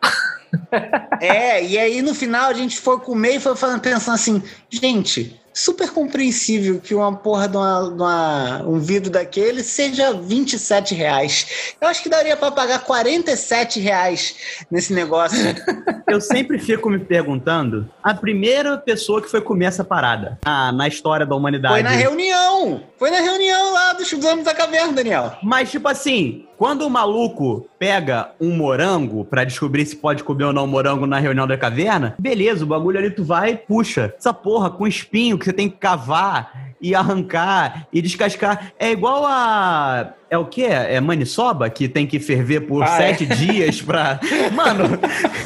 É, 1.20 1.62
e 1.62 1.76
aí 1.76 2.00
no 2.00 2.14
final 2.14 2.48
a 2.48 2.54
gente 2.54 2.78
foi 2.78 2.98
comer 3.00 3.34
e 3.34 3.40
foi 3.40 3.56
falando, 3.56 3.80
pensando 3.80 4.14
assim, 4.14 4.42
gente, 4.70 5.38
super 5.56 5.90
compreensível 5.90 6.78
que 6.80 6.94
uma 6.94 7.16
porra 7.16 7.48
de, 7.48 7.56
uma, 7.56 7.82
de 7.88 7.94
uma- 8.02 8.62
um 8.66 8.78
vidro 8.78 9.10
daquele 9.10 9.62
seja 9.62 10.12
27 10.12 10.94
reais. 10.94 11.74
Eu 11.80 11.88
acho 11.88 12.02
que 12.02 12.10
daria 12.10 12.36
pra 12.36 12.50
pagar 12.50 12.80
47 12.80 13.80
reais 13.80 14.36
nesse 14.70 14.92
negócio. 14.92 15.38
Eu 16.06 16.20
sempre 16.20 16.58
fico 16.58 16.90
me 16.90 16.98
perguntando, 16.98 17.88
a 18.02 18.12
primeira 18.14 18.76
pessoa 18.76 19.22
que 19.22 19.30
foi 19.30 19.40
comer 19.40 19.64
essa 19.66 19.82
parada 19.82 20.38
na, 20.44 20.70
na 20.72 20.86
história 20.88 21.24
da 21.24 21.34
humanidade. 21.34 21.72
Foi 21.74 21.82
na 21.82 21.90
reunião! 21.90 22.82
Foi 22.98 23.10
na 23.10 23.20
reunião 23.20 23.72
lá 23.72 23.92
dos 23.94 24.12
Homens 24.12 24.44
da 24.44 24.54
Caverna, 24.54 24.92
Daniel. 24.92 25.36
Mas, 25.42 25.70
tipo 25.70 25.88
assim, 25.88 26.46
quando 26.56 26.82
o 26.82 26.90
maluco 26.90 27.66
pega 27.78 28.30
um 28.40 28.54
morango 28.56 29.24
pra 29.24 29.44
descobrir 29.44 29.84
se 29.86 29.96
pode 29.96 30.22
comer 30.24 30.44
ou 30.44 30.52
não 30.52 30.66
morango 30.66 31.06
na 31.06 31.18
reunião 31.18 31.46
da 31.46 31.56
caverna, 31.58 32.14
beleza, 32.18 32.64
o 32.64 32.66
bagulho 32.66 32.98
ali 32.98 33.10
tu 33.10 33.24
vai 33.24 33.50
e 33.52 33.56
puxa. 33.56 34.14
Essa 34.18 34.32
porra 34.32 34.70
com 34.70 34.86
espinho 34.86 35.38
que 35.38 35.44
você 35.44 35.52
tem 35.52 35.68
que 35.68 35.76
cavar 35.76 36.66
e 36.80 36.94
arrancar 36.94 37.86
e 37.92 38.00
descascar. 38.02 38.72
É 38.78 38.90
igual 38.90 39.24
a. 39.26 40.12
É 40.28 40.36
o 40.36 40.44
quê? 40.44 40.64
É 40.64 41.00
maniçoba 41.00 41.70
que 41.70 41.88
tem 41.88 42.04
que 42.06 42.18
ferver 42.18 42.60
por 42.62 42.82
Ah, 42.82 42.86
é. 43.00 43.14
sete 43.14 43.26
dias 43.26 43.80
pra. 43.80 44.18
Mano, 44.52 44.98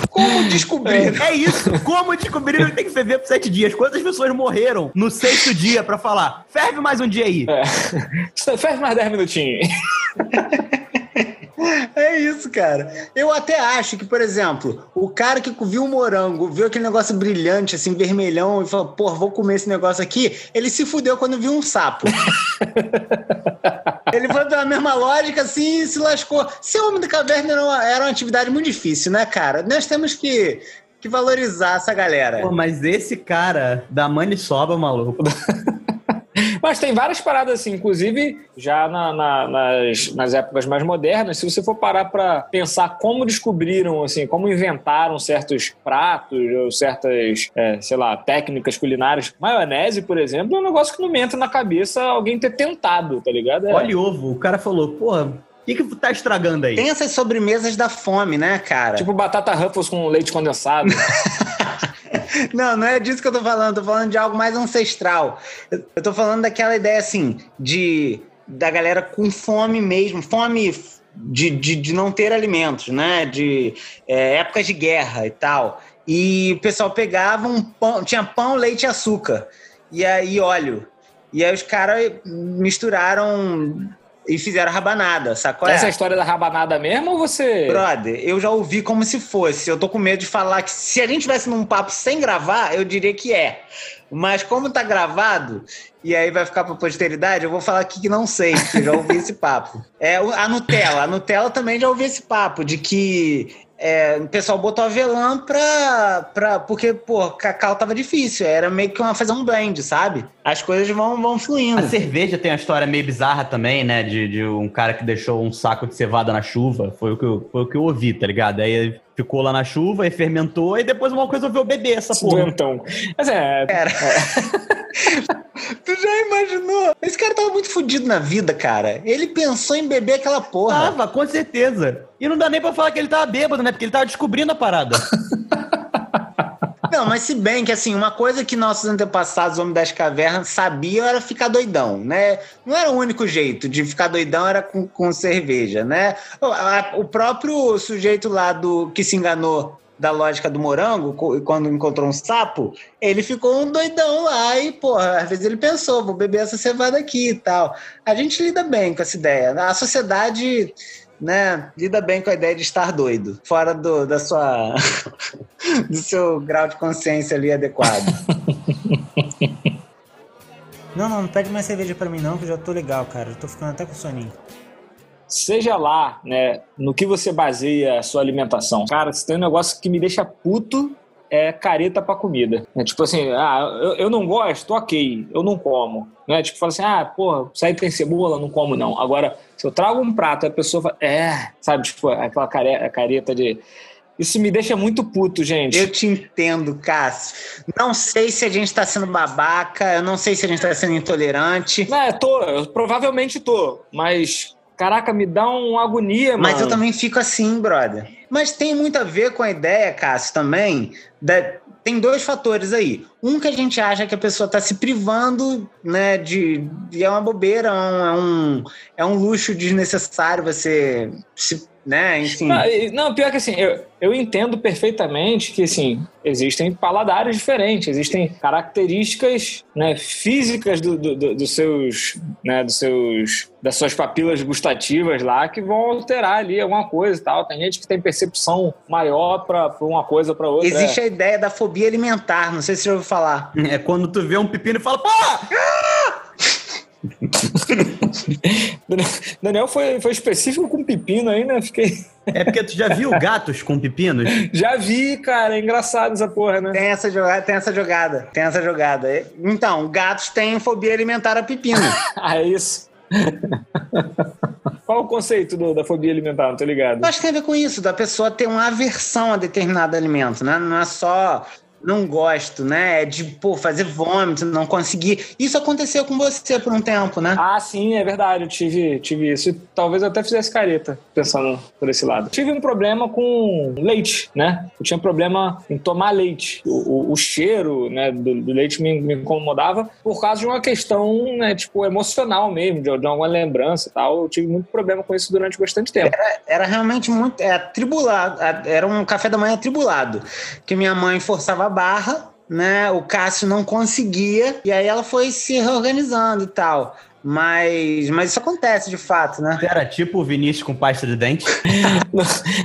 Como 0.09 0.45
descobrir? 0.49 1.21
é 1.21 1.35
isso. 1.35 1.71
Como 1.85 2.17
descobriram 2.17 2.67
que 2.67 2.73
tem 2.77 2.85
que 2.85 2.91
ferver 2.91 3.19
por 3.19 3.27
sete 3.29 3.51
dias? 3.51 3.75
Quantas 3.75 4.03
pessoas 4.03 4.35
morreram 4.35 4.91
no 4.95 5.11
sexto 5.11 5.55
dia 5.55 5.83
pra 5.85 5.99
falar? 5.99 6.45
Ferve 6.49 6.81
mais 6.81 7.01
um 7.01 7.07
dia 7.07 7.27
aí. 7.27 7.47
É. 7.49 7.63
Faz 8.57 8.81
mais 8.81 8.97
10 8.97 9.11
minutinhos. 9.11 9.69
É 11.95 12.19
isso, 12.19 12.51
cara. 12.51 13.11
Eu 13.15 13.33
até 13.33 13.61
acho 13.61 13.97
que, 13.97 14.05
por 14.05 14.21
exemplo, 14.21 14.89
o 14.95 15.09
cara 15.09 15.41
que 15.41 15.55
viu 15.63 15.85
o 15.85 15.89
morango, 15.89 16.49
viu 16.49 16.67
aquele 16.67 16.85
negócio 16.85 17.15
brilhante, 17.15 17.77
assim, 17.77 17.95
vermelhão, 17.95 18.63
e 18.63 18.67
falou, 18.67 18.89
pô, 18.89 19.15
vou 19.15 19.31
comer 19.31 19.57
esse 19.57 19.69
negócio 19.69 20.03
aqui, 20.03 20.37
ele 20.55 20.71
se 20.71 20.87
fudeu 20.87 21.17
quando 21.17 21.39
viu 21.39 21.53
um 21.53 21.63
sapo. 21.63 22.07
ele 24.13 24.29
foi 24.29 24.45
pela 24.47 24.65
mesma 24.65 24.95
lógica, 24.95 25.43
assim, 25.43 25.83
e 25.83 25.87
se 25.87 25.99
lascou. 25.99 26.47
Ser 26.61 26.81
homem 26.81 27.01
da 27.01 27.09
caverna 27.09 27.53
era 27.53 27.63
uma, 27.63 27.85
era 27.85 28.05
uma 28.05 28.11
atividade 28.11 28.51
muito 28.51 28.67
difícil, 28.67 29.13
né, 29.13 29.27
cara? 29.27 29.63
Nós 29.63 29.87
temos 29.87 30.15
que, 30.15 30.61
que 31.01 31.09
valorizar 31.09 31.77
essa 31.77 31.93
galera. 31.93 32.41
Pô, 32.41 32.51
mas 32.51 32.83
esse 32.83 33.17
cara 33.17 33.85
da 33.91 34.09
maniçoba, 34.09 34.77
maluco. 34.79 35.23
Mas 36.63 36.79
tem 36.79 36.93
várias 36.95 37.21
paradas 37.21 37.61
assim, 37.61 37.73
inclusive 37.73 38.39
já 38.57 38.89
na- 38.89 39.13
na- 39.13 39.49
nas, 39.49 40.15
nas 40.15 40.35
épocas 40.35 40.67
mais 40.67 40.83
modernas, 40.83 41.39
se 41.39 41.49
você 41.51 41.63
for 41.63 41.75
parar 41.75 42.07
para 42.07 42.43
pensar 42.43 42.99
como 42.99 43.25
descobriram, 43.25 44.03
assim, 44.03 44.27
como 44.27 44.49
inventaram 44.49 45.19
certos 45.19 45.75
pratos 45.83 46.39
ou 46.65 46.71
certas, 46.71 47.51
é, 47.55 47.81
sei 47.81 47.97
lá, 47.97 48.17
técnicas 48.17 48.77
culinárias. 48.77 49.33
Maionese, 49.41 50.03
por 50.03 50.19
exemplo, 50.19 50.57
é 50.57 50.61
um 50.61 50.65
negócio 50.65 50.95
que 50.95 51.03
não 51.03 51.09
me 51.09 51.21
entra 51.21 51.37
na 51.39 51.49
cabeça 51.49 52.03
alguém 52.03 52.39
ter 52.39 52.51
tentado, 52.51 53.21
tá 53.21 53.31
ligado? 53.31 53.67
É. 53.69 53.73
Olha 53.73 53.91
e 53.93 53.97
ovo. 53.97 54.31
O 54.33 54.37
cara 54.39 54.59
falou, 54.59 54.89
porra, 54.93 55.25
o 55.27 55.33
que 55.67 55.75
que 55.75 55.97
tá 55.97 56.11
estragando 56.11 56.67
aí? 56.67 56.75
Tem 56.77 56.91
essas 56.91 57.13
sobremesas 57.13 57.77
da 57.77 57.89
fome, 57.89 58.37
né, 58.39 58.59
cara? 58.59 58.97
Tipo 58.97 59.13
batata 59.13 59.53
Ruffles 59.55 59.89
com 59.89 60.09
leite 60.09 60.33
condensado. 60.33 60.89
Não, 62.53 62.77
não 62.77 62.87
é 62.87 63.01
disso 63.01 63.21
que 63.21 63.29
eu 63.29 63.33
tô 63.33 63.43
falando, 63.43 63.77
tô 63.77 63.85
falando 63.85 64.11
de 64.11 64.19
algo 64.19 64.37
mais 64.37 64.57
ancestral. 64.57 65.41
Eu, 65.71 66.03
tô 66.03 66.13
falando 66.13 66.43
daquela 66.43 66.77
ideia 66.77 66.99
assim, 66.99 67.39
de 67.59 68.21
da 68.47 68.71
galera 68.71 69.01
com 69.01 69.31
fome 69.31 69.81
mesmo, 69.81 70.21
fome 70.23 70.75
de, 71.15 71.51
de, 71.51 71.77
de 71.77 71.93
não 71.93 72.11
ter 72.11 72.33
alimentos, 72.33 72.89
né? 72.89 73.27
De 73.27 73.75
é, 74.09 74.37
épocas 74.37 74.67
de 74.67 74.73
guerra 74.73 75.27
e 75.27 75.31
tal. 75.31 75.83
E 76.07 76.55
o 76.57 76.61
pessoal 76.61 76.91
pegava 76.91 77.47
um 77.47 77.63
pão, 77.63 78.03
tinha 78.03 78.25
pão, 78.25 78.55
leite 78.55 78.83
e 78.83 78.87
açúcar. 78.87 79.47
E 79.93 80.05
aí 80.05 80.41
óleo. 80.41 80.87
E 81.33 81.45
aí 81.45 81.55
os 81.55 81.63
caras 81.63 82.13
misturaram 82.25 83.89
e 84.31 84.39
fizeram 84.39 84.71
rabanada, 84.71 85.35
sacou? 85.35 85.69
Essa 85.69 85.87
é 85.87 85.89
a 85.89 85.91
história 85.91 86.17
da 86.17 86.23
rabanada 86.23 86.79
mesmo 86.79 87.11
ou 87.11 87.19
você. 87.19 87.67
Brother, 87.67 88.21
eu 88.23 88.39
já 88.41 88.49
ouvi 88.49 88.81
como 88.81 89.03
se 89.03 89.19
fosse. 89.19 89.69
Eu 89.69 89.77
tô 89.77 89.89
com 89.89 89.99
medo 89.99 90.21
de 90.21 90.27
falar 90.27 90.63
que 90.63 90.71
se 90.71 91.01
a 91.01 91.07
gente 91.07 91.23
tivesse 91.23 91.51
num 91.51 91.65
papo 91.65 91.91
sem 91.91 92.21
gravar, 92.21 92.75
eu 92.75 92.85
diria 92.85 93.13
que 93.13 93.35
é. 93.35 93.65
Mas 94.09 94.45
como 94.45 94.71
tá 94.71 94.85
gravado, 94.85 95.65
e 96.03 96.15
aí 96.15 96.31
vai 96.31 96.47
ficar 96.47 96.63
pra 96.63 96.77
posteridade, 96.77 97.45
eu 97.45 97.51
vou 97.51 97.61
falar 97.61 97.81
aqui 97.81 98.01
que 98.01 98.09
não 98.09 98.25
sei, 98.25 98.55
que 98.55 98.83
já 98.83 98.93
ouvi 98.93 99.17
esse 99.17 99.33
papo. 99.33 99.85
É, 99.99 100.17
a 100.17 100.49
Nutella. 100.49 101.03
A 101.03 101.07
Nutella 101.09 101.51
também 101.51 101.81
já 101.81 101.89
ouvi 101.89 102.05
esse 102.05 102.23
papo, 102.23 102.65
de 102.65 102.79
que 102.79 103.55
é, 103.81 104.19
o 104.21 104.29
pessoal 104.29 104.59
botou 104.59 104.85
avelã 104.85 105.39
pra, 105.39 106.31
pra. 106.35 106.59
Porque, 106.61 106.93
pô, 106.93 107.31
cacau 107.31 107.75
tava 107.75 107.95
difícil. 107.95 108.47
Era 108.47 108.69
meio 108.69 108.91
que 108.91 109.01
uma, 109.01 109.15
fazer 109.15 109.33
um 109.33 109.43
blend, 109.43 109.83
sabe? 109.83 110.27
As 110.45 110.61
coisas 110.61 110.89
vão, 110.95 111.21
vão 111.21 111.39
fluindo. 111.39 111.81
A 111.81 111.89
cerveja 111.89 112.37
tem 112.37 112.51
uma 112.51 112.57
história 112.57 112.87
meio 112.87 113.05
bizarra 113.05 113.43
também, 113.43 113.83
né? 113.83 114.03
De, 114.03 114.29
de 114.29 114.45
um 114.45 114.69
cara 114.69 114.93
que 114.93 115.03
deixou 115.03 115.43
um 115.43 115.51
saco 115.51 115.87
de 115.87 115.95
cevada 115.95 116.31
na 116.31 116.43
chuva. 116.43 116.95
Foi 117.01 117.13
o 117.13 117.17
que 117.17 117.25
eu, 117.25 117.49
foi 117.51 117.63
o 117.63 117.67
que 117.67 117.77
eu 117.77 117.83
ouvi, 117.83 118.13
tá 118.13 118.27
ligado? 118.27 118.61
Aí 118.61 119.01
ficou 119.23 119.43
lá 119.43 119.53
na 119.53 119.65
chuva 119.65 120.07
e 120.07 120.11
fermentou, 120.11 120.79
e 120.79 120.85
depois 120.85 121.13
uma 121.13 121.27
coisa 121.29 121.47
resolveu 121.47 121.65
beber 121.65 121.99
essa 121.99 122.15
porra. 122.15 122.43
Então. 122.49 122.83
Mas 123.17 123.29
é. 123.29 123.67
Era. 123.69 123.91
tu 125.85 125.95
já 125.95 126.27
imaginou? 126.27 126.95
Esse 127.03 127.19
cara 127.19 127.35
tava 127.35 127.51
muito 127.51 127.69
fudido 127.69 128.07
na 128.07 128.19
vida, 128.19 128.55
cara. 128.55 129.01
Ele 129.05 129.29
pensou 129.29 129.77
em 129.77 129.87
beber 129.87 130.15
aquela 130.15 130.41
porra. 130.41 130.75
Tava, 130.75 131.09
com 131.09 131.27
certeza. 131.27 132.07
E 132.19 132.29
não 132.29 132.37
dá 132.37 132.49
nem 132.49 132.61
pra 132.61 132.73
falar 132.73 132.91
que 132.91 132.99
ele 132.99 133.09
tava 133.09 133.27
bêbado, 133.27 133.63
né? 133.63 133.73
Porque 133.73 133.85
ele 133.85 133.93
tava 133.93 134.07
descobrindo 134.07 134.53
a 134.53 134.55
parada. 134.55 134.97
Não, 137.01 137.07
mas 137.07 137.23
se 137.23 137.35
bem 137.35 137.65
que, 137.65 137.73
assim, 137.73 137.95
uma 137.95 138.11
coisa 138.11 138.45
que 138.45 138.55
nossos 138.55 138.85
antepassados, 138.85 139.59
homens 139.59 139.75
das 139.75 139.91
cavernas, 139.91 140.49
sabiam 140.49 141.07
era 141.07 141.19
ficar 141.19 141.49
doidão, 141.49 141.97
né? 141.97 142.41
Não 142.67 142.77
era 142.77 142.91
o 142.91 142.95
único 142.95 143.27
jeito 143.27 143.71
de 143.71 143.83
ficar 143.87 144.09
doidão, 144.09 144.47
era 144.47 144.61
com, 144.61 144.87
com 144.87 145.11
cerveja, 145.11 145.83
né? 145.83 146.17
O, 146.99 147.07
próprio 147.07 147.79
sujeito 147.79 148.29
lá 148.29 148.53
do 148.53 148.91
que 148.91 149.03
se 149.03 149.17
enganou 149.17 149.81
da 149.99 150.11
lógica 150.11 150.51
do 150.51 150.61
morango, 150.61 151.15
quando 151.43 151.71
encontrou 151.71 152.07
um 152.07 152.13
sapo, 152.13 152.75
ele 153.01 153.23
ficou 153.23 153.63
um 153.63 153.73
doidão 153.73 154.25
lá 154.25 154.59
e, 154.59 154.71
porra, 154.71 155.21
às 155.21 155.29
vezes 155.31 155.47
ele 155.47 155.57
pensou, 155.57 156.05
vou 156.05 156.15
beber 156.15 156.43
essa 156.43 156.59
cevada 156.59 156.99
aqui 156.99 157.31
e 157.31 157.35
tal. 157.35 157.75
A 158.05 158.15
gente 158.15 158.43
lida 158.43 158.63
bem 158.63 158.93
com 158.93 159.01
essa 159.01 159.17
ideia. 159.17 159.53
A 159.53 159.73
sociedade, 159.73 160.75
né, 161.21 161.71
lida 161.77 162.01
bem 162.01 162.23
com 162.23 162.31
a 162.31 162.35
ideia 162.35 162.55
de 162.55 162.63
estar 162.63 162.93
doido, 162.93 163.39
fora 163.45 163.75
do, 163.75 164.07
da 164.07 164.19
sua, 164.19 164.75
do 165.89 165.97
seu 165.97 166.41
grau 166.41 166.69
de 166.69 166.77
consciência 166.77 167.37
ali 167.37 167.53
adequado. 167.53 168.07
Não, 170.95 171.09
não, 171.09 171.23
não 171.23 171.29
pede 171.29 171.49
mais 171.51 171.67
cerveja 171.67 171.95
pra 171.95 172.11
mim 172.11 172.21
não, 172.21 172.37
que 172.37 172.45
eu 172.45 172.49
já 172.49 172.59
tô 172.59 172.73
legal, 172.73 173.07
cara. 173.07 173.31
Eu 173.31 173.37
tô 173.37 173.47
ficando 173.47 173.71
até 173.71 173.87
com 173.87 173.95
soninho. 173.95 174.33
Seja 175.27 175.77
lá, 175.77 176.21
né, 176.25 176.63
no 176.77 176.93
que 176.93 177.07
você 177.07 177.33
baseia 177.33 178.01
a 178.01 178.03
sua 178.03 178.21
alimentação. 178.21 178.85
Cara, 178.87 179.13
se 179.13 179.25
tem 179.25 179.37
um 179.37 179.41
negócio 179.41 179.81
que 179.81 179.89
me 179.89 180.01
deixa 180.01 180.25
puto, 180.25 180.91
é 181.31 181.53
careta 181.53 182.03
pra 182.03 182.15
comida. 182.17 182.67
É 182.77 182.83
tipo 182.83 183.03
assim, 183.03 183.31
ah, 183.31 183.79
eu, 183.81 183.95
eu 183.95 184.11
não 184.11 184.27
gosto, 184.27 184.75
ok, 184.75 185.27
eu 185.33 185.43
não 185.43 185.57
como. 185.57 186.09
Né? 186.27 186.43
Tipo, 186.43 186.59
fala 186.59 186.71
assim, 186.71 186.83
ah, 186.83 187.05
pô, 187.05 187.49
isso 187.55 187.65
aí 187.65 187.73
tem 187.75 187.91
cebola, 187.91 188.39
não 188.39 188.51
como 188.51 188.77
não. 188.77 189.01
Agora, 189.01 189.39
se 189.57 189.67
eu 189.67 189.71
trago 189.71 190.01
um 190.01 190.13
prato, 190.13 190.47
a 190.47 190.51
pessoa 190.51 190.83
fala, 190.83 190.97
é, 191.01 191.49
sabe, 191.61 191.85
tipo, 191.85 192.09
aquela 192.09 192.49
care- 192.49 192.91
careta 192.91 193.35
de. 193.35 193.59
Isso 194.19 194.39
me 194.39 194.51
deixa 194.51 194.77
muito 194.77 195.03
puto, 195.03 195.43
gente. 195.43 195.79
Eu 195.79 195.91
te 195.91 196.07
entendo, 196.07 196.75
Cássio. 196.75 197.65
Não 197.75 197.95
sei 197.95 198.31
se 198.31 198.45
a 198.45 198.51
gente 198.51 198.75
tá 198.75 198.85
sendo 198.85 199.07
babaca, 199.07 199.95
eu 199.95 200.03
não 200.03 200.19
sei 200.19 200.37
se 200.37 200.45
a 200.45 200.49
gente 200.49 200.61
tá 200.61 200.75
sendo 200.75 200.93
intolerante. 200.93 201.89
É, 201.91 202.13
tô, 202.13 202.43
eu 202.43 202.67
provavelmente 202.67 203.41
tô, 203.41 203.81
mas. 203.91 204.55
Caraca, 204.81 205.13
me 205.13 205.27
dá 205.27 205.47
uma 205.47 205.85
agonia, 205.85 206.39
mano. 206.39 206.43
Mas 206.43 206.59
eu 206.59 206.67
também 206.67 206.91
fico 206.91 207.19
assim, 207.19 207.61
brother. 207.61 208.09
Mas 208.31 208.53
tem 208.53 208.75
muito 208.75 208.97
a 208.97 209.05
ver 209.05 209.33
com 209.35 209.43
a 209.43 209.51
ideia, 209.51 209.93
Cássio, 209.93 210.33
também. 210.33 210.93
da- 211.21 211.61
Tem 211.85 211.99
dois 212.01 212.23
fatores 212.23 212.73
aí. 212.73 213.05
Um 213.23 213.39
que 213.39 213.47
a 213.49 213.53
gente 213.53 213.79
acha 213.79 214.07
que 214.07 214.15
a 214.15 214.19
pessoa 214.19 214.47
está 214.47 214.59
se 214.61 214.75
privando, 214.77 215.69
né? 215.85 216.17
De, 216.17 216.67
e 216.93 217.05
é 217.05 217.11
uma 217.11 217.21
bobeira, 217.21 217.69
é 217.69 217.73
um, 217.73 218.07
é 218.07 218.15
um, 218.15 218.65
é 218.99 219.05
um 219.05 219.15
luxo 219.15 219.55
desnecessário 219.55 220.43
você 220.45 221.11
se. 221.37 221.69
Né, 221.91 222.21
enfim. 222.23 222.47
Não, 222.47 222.63
não, 222.93 223.15
pior 223.17 223.33
que 223.33 223.39
assim, 223.39 223.53
eu, 223.57 223.85
eu 224.01 224.15
entendo 224.15 224.57
perfeitamente 224.57 225.51
que, 225.51 225.65
assim, 225.65 226.01
existem 226.25 226.73
paladares 226.73 227.35
diferentes, 227.37 227.89
existem 227.89 228.29
características 228.29 229.65
né, 229.75 229.97
físicas 229.97 230.81
do, 230.81 230.97
do- 230.97 231.17
do- 231.17 231.35
dos 231.35 231.51
seus, 231.51 232.17
né, 232.45 232.63
dos 232.63 232.79
seus, 232.79 233.51
das 233.61 233.75
suas 233.75 233.93
papilas 233.93 234.41
gustativas 234.41 235.21
lá 235.21 235.49
que 235.49 235.61
vão 235.61 235.91
alterar 235.91 236.39
ali 236.39 236.61
alguma 236.61 236.89
coisa 236.89 237.21
e 237.21 237.25
tal. 237.25 237.45
Tem 237.45 237.59
gente 237.59 237.81
que 237.81 237.89
tem 237.89 238.01
percepção 238.01 238.73
maior 238.89 239.39
para 239.39 239.75
uma 239.81 240.05
coisa 240.05 240.31
ou 240.31 240.37
para 240.37 240.49
outra. 240.49 240.69
Existe 240.69 241.01
a 241.01 241.07
ideia 241.07 241.41
da 241.41 241.51
fobia 241.51 241.89
alimentar, 241.89 242.53
não 242.53 242.63
sei 242.63 242.77
se 242.77 242.83
você 242.83 242.89
já 242.91 242.95
ouviu 242.95 243.09
falar. 243.09 243.51
É 243.69 243.79
quando 243.79 244.07
tu 244.07 244.23
vê 244.23 244.39
um 244.39 244.47
pepino 244.47 244.79
e 244.79 244.83
fala, 244.83 244.99
pô! 244.99 245.09
Daniel 249.43 249.69
foi, 249.69 250.01
foi 250.01 250.13
específico 250.13 250.69
com 250.69 250.85
pepino 250.85 251.31
aí, 251.31 251.45
né? 251.45 251.61
Fiquei. 251.63 252.05
É 252.27 252.45
porque 252.45 252.63
tu 252.63 252.73
já 252.77 252.89
viu 252.89 253.11
gatos 253.19 253.63
com 253.63 253.79
pepinos? 253.79 254.29
Já 254.53 254.77
vi, 254.77 255.17
cara, 255.17 255.57
é 255.57 255.61
engraçado 255.61 256.13
essa 256.13 256.29
porra, 256.29 256.61
né? 256.61 256.71
Tem 256.71 256.85
essa 256.87 257.11
jogada, 257.11 257.43
tem 257.43 257.55
essa 257.57 257.73
jogada, 257.73 258.29
tem 258.33 258.43
essa 258.43 258.63
jogada. 258.63 259.27
Então, 259.43 259.89
gatos 259.89 260.29
têm 260.29 260.61
fobia 260.61 260.93
alimentar 260.93 261.37
a 261.37 261.43
pepino. 261.43 261.81
Ah, 262.17 262.37
é 262.39 262.45
isso. 262.45 262.89
Qual 264.87 265.01
o 265.03 265.07
conceito 265.09 265.57
do- 265.57 265.75
da 265.75 265.85
fobia 265.85 266.13
alimentar? 266.13 266.49
Não 266.51 266.57
tô 266.57 266.65
ligado. 266.65 267.01
Eu 267.03 267.09
acho 267.09 267.19
que 267.19 267.23
tem 267.27 267.31
a 267.37 267.41
ver 267.41 267.47
com 267.47 267.55
isso, 267.55 267.81
da 267.81 267.93
pessoa 267.93 268.31
ter 268.31 268.47
uma 268.47 268.67
aversão 268.69 269.33
a 269.33 269.37
determinado 269.37 269.97
alimento, 269.97 270.45
né? 270.45 270.59
Não 270.59 270.77
é 270.79 270.85
só 270.85 271.47
não 271.83 272.07
gosto, 272.07 272.65
né? 272.65 273.03
É 273.03 273.05
de, 273.05 273.25
pô, 273.25 273.57
fazer 273.57 273.85
vômito, 273.85 274.45
não 274.45 274.67
conseguir. 274.67 275.35
Isso 275.39 275.57
aconteceu 275.57 276.05
com 276.05 276.19
você 276.19 276.59
por 276.59 276.73
um 276.73 276.81
tempo, 276.81 277.21
né? 277.21 277.35
Ah, 277.39 277.59
sim, 277.61 277.95
é 277.95 278.05
verdade. 278.05 278.45
Eu 278.45 278.49
tive, 278.49 278.99
tive 279.01 279.33
isso. 279.33 279.51
E 279.51 279.53
talvez 279.75 280.03
eu 280.03 280.09
até 280.09 280.23
fizesse 280.23 280.53
careta, 280.53 280.99
pensando 281.15 281.59
por 281.79 281.89
esse 281.89 282.05
lado. 282.05 282.29
Tive 282.31 282.53
um 282.53 282.61
problema 282.61 283.09
com 283.09 283.75
leite, 283.79 284.31
né? 284.35 284.69
Eu 284.79 284.85
tinha 284.85 284.99
problema 284.99 285.65
em 285.71 285.79
tomar 285.79 286.11
leite. 286.11 286.63
O, 286.67 287.09
o- 287.09 287.13
o 287.13 287.17
cheiro 287.17 287.89
né, 287.91 288.13
do, 288.13 288.43
do 288.43 288.53
leite 288.53 288.83
me, 288.83 289.01
me 289.01 289.15
incomodava 289.15 289.89
por 290.03 290.21
causa 290.21 290.41
de 290.41 290.47
uma 290.47 290.61
questão, 290.61 291.37
né, 291.39 291.55
tipo, 291.55 291.85
emocional 291.87 292.51
mesmo, 292.53 292.83
de, 292.83 292.99
de 292.99 293.07
alguma 293.07 293.27
lembrança 293.27 293.89
e 293.89 293.93
tal. 293.93 294.23
Eu 294.25 294.29
tive 294.29 294.47
muito 294.47 294.67
problema 294.71 295.03
com 295.03 295.15
isso 295.15 295.33
durante 295.33 295.59
bastante 295.59 295.93
tempo. 295.93 296.15
Era 296.47 296.67
realmente 296.67 297.11
muito 297.11 297.41
é, 297.41 297.53
atribulado, 297.53 298.41
era 298.67 298.87
um 298.87 299.05
café 299.05 299.29
da 299.29 299.39
manhã 299.39 299.55
atribulado, 299.55 300.23
que 300.67 300.77
minha 300.77 300.95
mãe 300.95 301.19
forçava 301.21 301.70
barra, 301.71 302.31
né? 302.49 302.91
O 302.91 303.03
Cássio 303.03 303.49
não 303.49 303.65
conseguia, 303.65 304.61
e 304.65 304.71
aí 304.73 304.87
ela 304.87 305.03
foi 305.03 305.31
se 305.31 305.59
reorganizando 305.61 306.45
e 306.45 306.49
tal. 306.49 306.97
Mas, 307.23 308.09
mas 308.09 308.31
isso 308.31 308.41
acontece 308.41 308.89
de 308.89 308.97
fato, 308.97 309.43
né? 309.43 309.59
Era 309.63 309.85
tipo 309.85 310.21
o 310.21 310.25
Vinícius 310.25 310.63
com 310.63 310.75
pasta 310.75 311.07
de 311.07 311.17
dente. 311.17 311.45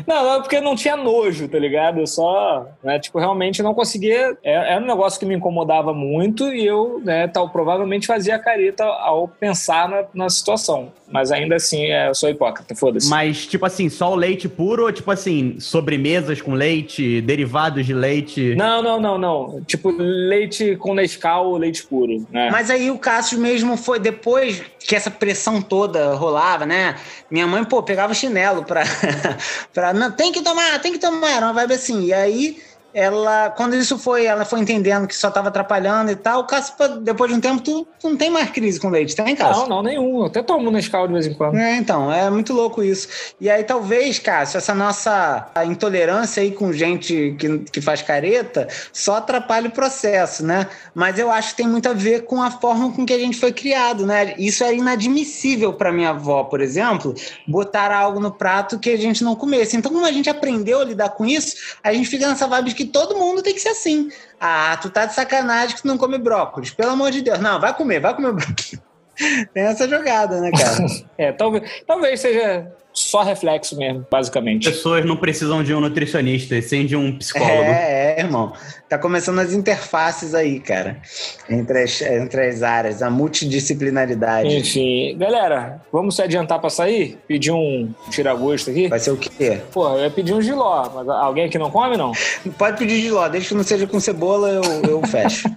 Não, 0.08 0.24
não, 0.24 0.42
porque 0.42 0.60
não 0.60 0.76
tinha 0.76 0.96
nojo, 0.96 1.48
tá 1.48 1.60
ligado? 1.60 2.00
Eu 2.00 2.08
só, 2.08 2.66
né, 2.84 3.00
tipo, 3.00 3.20
realmente 3.20 3.62
não 3.62 3.74
conseguia. 3.74 4.38
é- 4.44 4.74
Era 4.74 4.82
um 4.82 4.88
negócio 4.88 5.20
que 5.20 5.26
me 5.26 5.36
incomodava 5.36 5.94
muito 5.94 6.52
e 6.54 6.66
eu, 6.66 7.02
né, 7.04 7.28
tal, 7.28 7.50
provavelmente 7.50 8.08
fazia 8.08 8.40
careta 8.40 8.84
ao 8.84 9.28
pensar 9.28 9.88
na, 9.90 10.04
na 10.14 10.30
situação. 10.30 10.92
Mas 11.08 11.32
ainda 11.32 11.56
assim, 11.56 11.86
é, 11.86 12.10
eu 12.10 12.16
sou 12.16 12.30
hipócrita, 12.30 12.76
foda-se. 12.76 13.10
Mas, 13.10 13.46
tipo 13.46 13.66
assim, 13.66 13.90
só 13.90 14.12
o 14.12 14.16
leite 14.16 14.50
puro 14.50 14.84
ou, 14.84 14.92
tipo 14.92 15.12
assim, 15.12 15.60
sobremesas 15.60 16.42
com 16.42 16.54
leite, 16.54 17.22
derivados 17.22 17.86
de 17.86 17.94
leite? 17.94 18.56
Não, 18.56 18.82
não, 18.82 19.00
não, 19.00 19.18
não. 19.18 19.62
Tipo, 19.66 19.92
leite 19.92 20.76
com 20.78 20.94
Nescau 20.94 21.50
ou 21.50 21.58
leite 21.58 21.86
puro, 21.86 22.26
né? 22.32 22.50
Mas 22.52 22.70
aí 22.70 22.90
o 22.90 22.98
Cássio 22.98 23.40
mesmo 23.40 23.78
foi, 23.78 24.00
depois 24.00 24.64
que 24.80 24.96
essa 24.96 25.12
pressão 25.12 25.62
toda 25.62 26.14
rolava, 26.14 26.66
né? 26.66 26.96
Minha 27.30 27.48
mãe, 27.48 27.64
pô, 27.64 27.82
pegava 27.84 28.14
chinelo 28.14 28.64
pra. 28.64 28.84
pra 29.74 29.94
não, 29.94 30.12
tem 30.12 30.32
que 30.32 30.42
tomar, 30.42 30.80
tem 30.80 30.92
que 30.92 31.00
tomar, 31.00 31.32
era 31.32 31.46
uma 31.46 31.54
vibe 31.54 31.74
assim. 31.74 32.06
E 32.06 32.14
aí 32.14 32.58
ela, 32.96 33.50
quando 33.50 33.76
isso 33.76 33.98
foi, 33.98 34.26
ela 34.26 34.46
foi 34.46 34.62
entendendo 34.62 35.06
que 35.06 35.14
só 35.14 35.28
estava 35.28 35.50
atrapalhando 35.50 36.12
e 36.12 36.16
tal, 36.16 36.48
Caspa, 36.48 36.88
depois 36.88 37.30
de 37.30 37.38
um 37.38 37.42
tempo, 37.42 37.62
tu, 37.62 37.86
tu, 38.00 38.10
não 38.10 38.16
tem 38.16 38.30
mais 38.30 38.50
crise 38.52 38.80
com 38.80 38.88
leite, 38.88 39.14
tem, 39.14 39.36
Cássio? 39.36 39.64
Não, 39.64 39.68
não, 39.68 39.84
nenhum. 39.84 40.20
Eu 40.20 40.26
até 40.28 40.42
tomo 40.42 40.72
Nescau 40.72 41.06
de 41.06 41.12
vez 41.12 41.28
em 41.28 41.34
quando. 41.34 41.58
É, 41.58 41.76
então, 41.76 42.10
é 42.10 42.30
muito 42.30 42.54
louco 42.54 42.82
isso. 42.82 43.10
E 43.40 43.50
aí, 43.50 43.66
talvez, 43.66 44.18
Cássio, 44.18 44.58
essa 44.58 44.74
nossa 44.74 45.52
intolerância 45.68 46.42
aí 46.42 46.52
com 46.52 46.72
gente 46.72 47.36
que, 47.38 47.60
que 47.60 47.82
faz 47.82 48.02
careta 48.02 48.66
só 48.94 49.18
atrapalha 49.18 49.68
o 49.68 49.72
processo, 49.72 50.46
né? 50.46 50.66
Mas 50.94 51.20
eu 51.20 51.30
acho 51.30 51.50
que 51.50 51.58
tem 51.58 51.68
muito 51.68 51.90
a 51.90 51.94
ver 51.94 52.24
com 52.24 52.42
a 52.42 52.50
forma 52.50 52.94
com 52.94 53.06
que 53.06 53.12
a 53.12 53.20
gente 53.20 53.38
foi 53.38 53.52
criado, 53.52 54.06
né? 54.06 54.36
Isso 54.38 54.64
é 54.64 54.74
inadmissível 54.74 55.74
para 55.74 55.92
minha 55.92 56.12
avó, 56.12 56.46
por 56.46 56.62
exemplo, 56.62 57.14
botar 57.46 57.92
algo 57.92 58.22
no 58.22 58.32
prato 58.32 58.80
que 58.80 58.90
a 58.90 58.98
gente 58.98 59.22
não 59.22 59.36
comesse. 59.36 59.76
Então, 59.76 59.92
como 59.92 60.06
a 60.06 60.12
gente 60.14 60.30
aprendeu 60.30 60.80
a 60.80 60.86
lidar 60.86 61.10
com 61.10 61.26
isso, 61.26 61.58
a 61.84 61.92
gente 61.92 62.08
fica 62.08 62.26
nessa 62.26 62.48
vibe 62.48 62.70
de 62.70 62.76
que 62.76 62.85
todo 62.86 63.18
mundo 63.18 63.42
tem 63.42 63.54
que 63.54 63.60
ser 63.60 63.70
assim. 63.70 64.10
Ah, 64.40 64.78
tu 64.82 64.90
tá 64.90 65.06
de 65.06 65.14
sacanagem 65.14 65.76
que 65.76 65.82
tu 65.82 65.88
não 65.88 65.98
come 65.98 66.18
brócolis. 66.18 66.72
Pelo 66.72 66.92
amor 66.92 67.12
de 67.12 67.22
Deus. 67.22 67.40
Não, 67.40 67.60
vai 67.60 67.74
comer, 67.76 68.00
vai 68.00 68.16
comer 68.16 68.34
brócolis. 68.34 68.80
Tem 69.54 69.64
essa 69.64 69.88
jogada, 69.88 70.42
né, 70.42 70.52
cara? 70.52 70.86
é, 71.18 71.32
talvez, 71.32 71.84
talvez 71.88 72.20
seja 72.20 72.72
só 72.96 73.24
reflexo 73.24 73.78
mesmo, 73.78 74.06
basicamente. 74.10 74.70
Pessoas 74.70 75.06
não 75.06 75.18
precisam 75.18 75.62
de 75.62 75.74
um 75.74 75.82
nutricionista, 75.82 76.60
sim 76.62 76.86
de 76.86 76.96
um 76.96 77.18
psicólogo. 77.18 77.52
É, 77.64 78.16
é, 78.18 78.20
irmão. 78.22 78.54
Tá 78.88 78.98
começando 78.98 79.40
as 79.40 79.52
interfaces 79.52 80.34
aí, 80.34 80.62
cara. 80.62 81.02
Entre 81.50 81.84
as, 81.84 82.02
entre 82.02 82.48
as 82.48 82.64
áreas, 82.64 83.04
a 83.04 83.10
multidisciplinaridade. 83.10 84.56
Enfim, 84.56 85.18
galera, 85.18 85.82
vamos 85.92 86.16
se 86.16 86.22
adiantar 86.22 86.60
pra 86.60 86.70
sair? 86.70 87.18
Pedir 87.28 87.52
um 87.52 87.94
tira-gosto 88.10 88.70
aqui? 88.70 88.88
Vai 88.88 89.00
ser 89.00 89.12
o 89.12 89.18
quê? 89.18 89.60
Pô, 89.74 89.90
eu 89.98 90.04
ia 90.04 90.10
pedir 90.10 90.34
um 90.34 90.42
giló, 90.42 90.90
mas 90.96 91.10
alguém 91.10 91.46
aqui 91.46 91.58
não 91.58 91.70
come, 91.70 91.98
não? 91.98 92.14
Pode 92.58 92.78
pedir 92.78 93.02
giló, 93.02 93.28
desde 93.28 93.50
que 93.50 93.56
não 93.56 93.64
seja 93.64 93.86
com 93.86 94.00
cebola, 94.00 94.50
eu, 94.50 94.90
eu 94.90 95.02
fecho. 95.06 95.50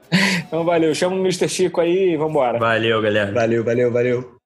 então 0.46 0.64
valeu, 0.64 0.94
chama 0.94 1.16
o 1.16 1.20
Mr. 1.20 1.48
Chico 1.48 1.82
aí 1.82 2.12
e 2.12 2.16
vambora. 2.16 2.58
Valeu, 2.58 3.02
galera. 3.02 3.30
Valeu, 3.30 3.62
valeu, 3.62 3.92
valeu. 3.92 4.37